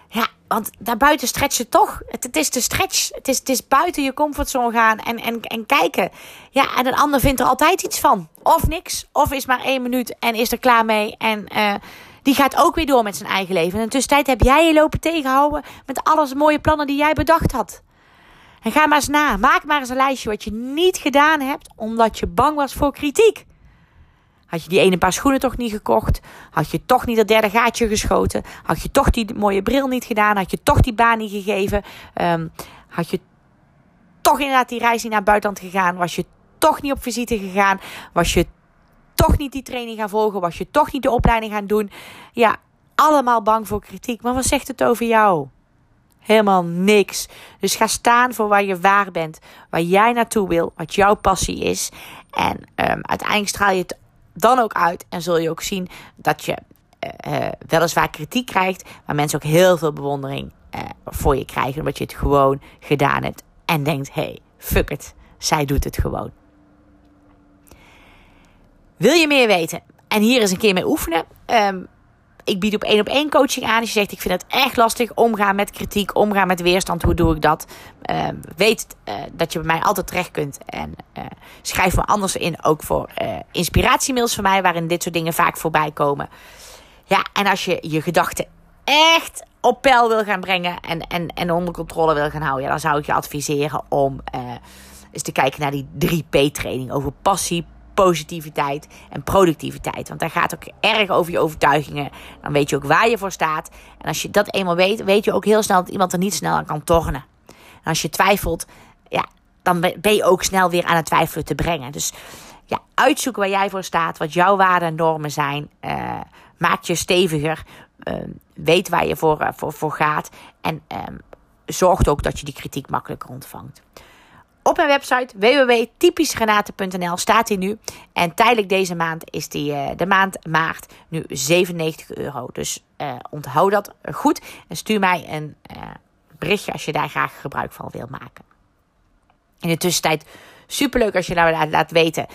Ja, 0.09 0.27
want 0.49 0.71
daarbuiten 0.79 1.29
stretch 1.29 1.57
je 1.57 1.69
toch. 1.69 2.01
Het, 2.07 2.37
is 2.37 2.51
de 2.51 2.61
stretch. 2.61 3.09
Het 3.15 3.29
is, 3.29 3.39
het 3.39 3.49
is 3.49 3.69
buiten 3.69 4.03
je 4.03 4.15
comfortzone 4.15 4.73
gaan 4.73 4.99
en, 4.99 5.17
en, 5.17 5.41
en 5.41 5.67
kijken. 5.67 6.11
Ja, 6.51 6.77
en 6.77 6.87
een 6.87 6.95
ander 6.95 7.21
vindt 7.21 7.41
er 7.41 7.47
altijd 7.47 7.83
iets 7.83 8.01
van. 8.01 8.29
Of 8.43 8.69
niks. 8.69 9.07
Of 9.13 9.33
is 9.33 9.47
maar 9.47 9.65
één 9.65 9.83
minuut 9.83 10.17
en 10.19 10.35
is 10.35 10.53
er 10.53 10.59
klaar 10.59 10.85
mee. 10.85 11.17
En 11.17 11.47
uh, 11.57 11.75
die 12.23 12.35
gaat 12.35 12.57
ook 12.57 12.75
weer 12.75 12.87
door 12.87 13.03
met 13.03 13.17
zijn 13.17 13.31
eigen 13.31 13.55
leven. 13.55 13.73
En 13.73 13.79
in 13.79 13.85
de 13.85 13.91
tussentijd 13.91 14.27
heb 14.27 14.41
jij 14.41 14.67
je 14.67 14.75
lopen 14.75 15.01
tegenhouden 15.01 15.63
met 15.87 16.05
alles 16.05 16.35
mooie 16.35 16.61
plannen 16.61 16.87
die 16.87 16.97
jij 16.97 17.13
bedacht 17.13 17.53
had. 17.53 17.83
En 18.69 18.75
ga 18.75 18.87
maar 18.87 18.99
eens 18.99 19.09
na. 19.09 19.37
Maak 19.37 19.65
maar 19.65 19.81
eens 19.81 19.89
een 19.89 19.97
lijstje 19.97 20.29
wat 20.29 20.45
je 20.45 20.53
niet 20.53 20.97
gedaan 20.97 21.41
hebt 21.41 21.69
omdat 21.77 22.19
je 22.19 22.27
bang 22.27 22.57
was 22.57 22.75
voor 22.75 22.93
kritiek. 22.93 23.47
Had 24.47 24.63
je 24.63 24.69
die 24.69 24.81
ene 24.81 24.99
paar 24.99 25.13
schoenen 25.13 25.41
toch 25.41 25.57
niet 25.57 25.71
gekocht? 25.71 26.21
Had 26.51 26.71
je 26.71 26.85
toch 26.87 27.07
niet 27.07 27.17
dat 27.17 27.29
derde 27.29 27.51
gaatje 27.51 27.89
geschoten? 27.89 28.43
Had 28.63 28.83
je 28.83 28.91
toch 28.91 29.11
die 29.11 29.35
mooie 29.35 29.63
bril 29.63 29.87
niet 29.87 30.05
gedaan? 30.05 30.37
Had 30.37 30.51
je 30.51 30.63
toch 30.63 30.81
die 30.81 30.93
baan 30.93 31.19
niet 31.19 31.31
gegeven? 31.31 31.83
Um, 32.15 32.53
had 32.89 33.11
je 33.11 33.21
toch 34.21 34.39
inderdaad 34.39 34.69
die 34.69 34.79
reis 34.79 35.03
niet 35.03 35.13
naar 35.13 35.21
het 35.21 35.29
buitenland 35.29 35.61
gegaan? 35.61 35.97
Was 35.97 36.17
je 36.17 36.25
toch 36.59 36.83
niet 36.83 36.93
op 36.93 37.03
visite 37.03 37.39
gegaan? 37.39 37.81
Was 38.13 38.35
je 38.35 38.47
toch 39.15 39.39
niet 39.39 39.53
die 39.53 39.63
training 39.63 39.99
gaan 39.99 40.09
volgen? 40.09 40.41
Was 40.41 40.59
je 40.59 40.71
toch 40.71 40.93
niet 40.93 41.03
de 41.03 41.11
opleiding 41.11 41.53
gaan 41.53 41.67
doen? 41.67 41.91
Ja, 42.33 42.57
allemaal 42.95 43.43
bang 43.43 43.69
voor 43.69 43.81
kritiek. 43.81 44.23
Maar 44.23 44.35
wat 44.35 44.47
zegt 44.47 44.69
het 44.69 44.85
over 44.85 45.07
jou? 45.07 45.49
Helemaal 46.29 46.65
niks. 46.65 47.29
Dus 47.61 47.77
ga 47.77 47.87
staan 47.87 48.35
voor 48.35 48.49
waar 48.49 48.65
je 48.65 48.81
waar 48.81 49.11
bent, 49.11 49.39
waar 49.71 49.81
jij 49.81 50.13
naartoe 50.13 50.49
wil, 50.49 50.73
wat 50.77 50.95
jouw 50.95 51.15
passie 51.15 51.59
is. 51.59 51.91
En 52.31 52.57
um, 52.57 53.01
uiteindelijk 53.03 53.49
straal 53.49 53.73
je 53.73 53.83
het 53.83 53.97
dan 54.35 54.59
ook 54.59 54.73
uit 54.73 55.07
en 55.09 55.23
zul 55.23 55.39
je 55.39 55.51
ook 55.51 55.63
zien 55.63 55.89
dat 56.17 56.45
je 56.45 56.57
uh, 57.27 57.41
uh, 57.41 57.49
weliswaar 57.67 58.11
kritiek 58.11 58.47
krijgt, 58.47 58.89
maar 59.07 59.15
mensen 59.15 59.43
ook 59.43 59.51
heel 59.51 59.79
veel 59.79 59.93
bewondering 59.93 60.53
uh, 60.75 60.81
voor 61.05 61.37
je 61.37 61.45
krijgen, 61.45 61.79
omdat 61.79 61.99
je 61.99 62.05
het 62.05 62.15
gewoon 62.15 62.61
gedaan 62.81 63.23
hebt 63.23 63.43
en 63.65 63.83
denkt: 63.83 64.15
hey, 64.15 64.39
fuck 64.59 64.91
it, 64.91 65.15
zij 65.39 65.65
doet 65.65 65.85
het 65.85 65.99
gewoon. 65.99 66.31
Wil 68.97 69.13
je 69.13 69.27
meer 69.27 69.47
weten 69.47 69.83
en 70.09 70.23
hier 70.23 70.41
eens 70.41 70.51
een 70.51 70.59
keer 70.59 70.75
mee 70.75 70.89
oefenen? 70.89 71.25
Um, 71.47 71.89
ik 72.49 72.61
bied 72.61 72.75
op 72.75 72.83
één 72.83 73.01
op 73.01 73.09
één 73.09 73.31
coaching 73.31 73.67
aan. 73.67 73.81
Als 73.81 73.93
je 73.93 73.99
zegt, 73.99 74.13
ik 74.13 74.21
vind 74.21 74.43
het 74.43 74.45
echt 74.49 74.77
lastig 74.77 75.15
omgaan 75.15 75.57
met 75.57 75.71
kritiek, 75.71 76.17
omgaan 76.17 76.47
met 76.47 76.61
weerstand. 76.61 77.03
Hoe 77.03 77.15
doe 77.15 77.35
ik 77.35 77.43
dat? 77.43 77.67
Uh, 78.11 78.29
weet 78.57 78.87
uh, 79.05 79.15
dat 79.33 79.53
je 79.53 79.59
bij 79.59 79.75
mij 79.75 79.83
altijd 79.83 80.07
terecht 80.07 80.31
kunt. 80.31 80.59
En 80.67 80.95
uh, 81.19 81.25
schrijf 81.63 81.97
me 81.97 82.03
anders 82.03 82.37
in, 82.37 82.65
ook 82.65 82.83
voor 82.83 83.11
inspiratiemails 83.53 84.35
van 84.35 84.45
mij, 84.45 84.63
waarin 84.63 84.89
dit 84.89 85.03
soort 85.03 85.15
dingen 85.15 85.33
vaak 85.33 85.57
voorbij 85.57 85.91
komen. 85.91 86.29
Ja, 87.05 87.25
en 87.33 87.47
als 87.47 87.65
je 87.65 87.79
je 87.81 88.03
gedachten 88.03 88.47
echt 88.85 89.43
op 89.61 89.83
peil 89.83 90.09
wil 90.09 90.25
gaan 90.25 90.41
brengen 90.41 90.81
en, 90.81 91.01
en, 91.01 91.29
en 91.29 91.53
onder 91.53 91.75
controle 91.75 92.15
wil 92.15 92.31
gaan 92.31 92.43
houden, 92.43 92.65
ja, 92.65 92.71
dan 92.71 92.81
zou 92.81 92.99
ik 92.99 93.07
je 93.07 93.13
adviseren 93.13 93.83
om 93.89 94.21
eens 95.13 95.23
te 95.23 95.33
kijken 95.33 95.61
naar 95.61 95.71
die 95.71 95.89
3P-training 95.99 96.91
over 96.91 97.13
passie, 97.23 97.67
positiviteit 98.05 98.89
en 99.11 99.23
productiviteit. 99.23 100.09
Want 100.09 100.21
daar 100.21 100.31
gaat 100.31 100.55
ook 100.55 100.73
erg 100.81 101.11
over 101.11 101.33
je 101.33 101.39
overtuigingen. 101.39 102.11
Dan 102.41 102.53
weet 102.53 102.71
je 102.71 102.77
ook 102.77 102.85
waar 102.85 103.09
je 103.09 103.19
voor 103.19 103.33
staat. 103.33 103.71
En 103.99 104.09
als 104.09 104.23
je 104.23 104.31
dat 104.31 104.55
eenmaal 104.55 104.77
weet, 104.77 105.05
weet 105.05 105.25
je 105.25 105.33
ook 105.33 105.45
heel 105.45 105.63
snel 105.63 105.83
dat 105.85 105.93
iemand 105.93 106.13
er 106.13 106.19
niet 106.19 106.35
snel 106.35 106.55
aan 106.55 106.65
kan 106.65 106.85
tornen. 106.85 107.25
En 107.47 107.85
als 107.85 108.03
je 108.03 108.11
twijfelt, 108.11 108.67
ja, 109.09 109.27
dan 109.63 109.81
ben 109.81 110.15
je 110.15 110.25
ook 110.25 110.43
snel 110.43 110.71
weer 110.71 110.85
aan 110.85 110.97
het 110.97 111.07
twijfelen 111.07 111.45
te 111.45 111.55
brengen. 111.55 111.93
Dus 111.93 112.13
ja, 112.65 112.79
uitzoeken 112.95 113.43
waar 113.43 113.51
jij 113.51 113.71
voor 113.71 113.85
staat, 113.85 114.19
wat 114.19 114.33
jouw 114.33 114.57
waarden 114.57 114.89
en 114.89 114.95
normen 114.95 115.31
zijn. 115.31 115.71
Uh, 115.81 116.21
maak 116.59 116.83
je 116.83 116.95
steviger. 116.95 117.63
Uh, 118.05 118.15
weet 118.55 118.89
waar 118.89 119.07
je 119.07 119.17
voor, 119.17 119.43
uh, 119.43 119.49
voor, 119.57 119.73
voor 119.73 119.93
gaat. 119.93 120.31
En 120.61 120.83
zorg 121.67 122.07
ook 122.07 122.23
dat 122.23 122.39
je 122.39 122.45
die 122.45 122.55
kritiek 122.55 122.91
makkelijker 122.91 123.31
ontvangt. 123.31 123.83
Op 124.69 124.77
mijn 124.77 124.89
website 124.89 125.39
www.typischrenate.nl 125.39 127.17
staat 127.17 127.49
hij 127.49 127.57
nu. 127.57 127.79
En 128.13 128.35
tijdelijk 128.35 128.69
deze 128.69 128.95
maand 128.95 129.31
is 129.31 129.49
die, 129.49 129.73
uh, 129.73 129.89
de 129.97 130.07
maand 130.07 130.47
maart 130.47 130.93
nu 131.09 131.25
97 131.29 132.17
euro. 132.17 132.49
Dus 132.53 132.85
uh, 132.99 133.15
onthoud 133.31 133.71
dat 133.71 133.95
goed 134.13 134.41
en 134.69 134.77
stuur 134.77 134.99
mij 134.99 135.27
een 135.29 135.55
uh, 135.77 135.83
berichtje 136.39 136.73
als 136.73 136.85
je 136.85 136.93
daar 136.93 137.09
graag 137.09 137.41
gebruik 137.41 137.73
van 137.73 137.89
wil 137.91 138.07
maken. 138.09 138.45
In 139.61 139.69
de 139.69 139.77
tussentijd 139.77 140.25
superleuk 140.67 141.17
als 141.17 141.27
je 141.27 141.35
nou 141.35 141.69
laat 141.71 141.91
weten 141.91 142.27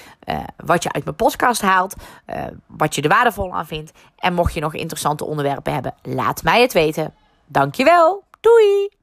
wat 0.58 0.84
je 0.84 0.92
uit 0.92 1.04
mijn 1.04 1.16
podcast 1.16 1.62
haalt. 1.62 1.96
wat 2.68 2.96
je 2.96 3.02
er 3.02 3.10
waardevol 3.10 3.54
aan 3.54 3.68
vindt. 3.68 3.92
En 4.18 4.34
mocht 4.34 4.54
je 4.54 4.60
nog 4.60 4.74
interessante 4.74 5.26
onderwerpen 5.26 5.74
hebben, 5.74 5.94
laat 6.02 6.44
mij 6.44 6.62
het 6.62 6.74
weten. 6.74 7.14
Dankjewel. 7.46 8.24
Doei! 8.40 9.03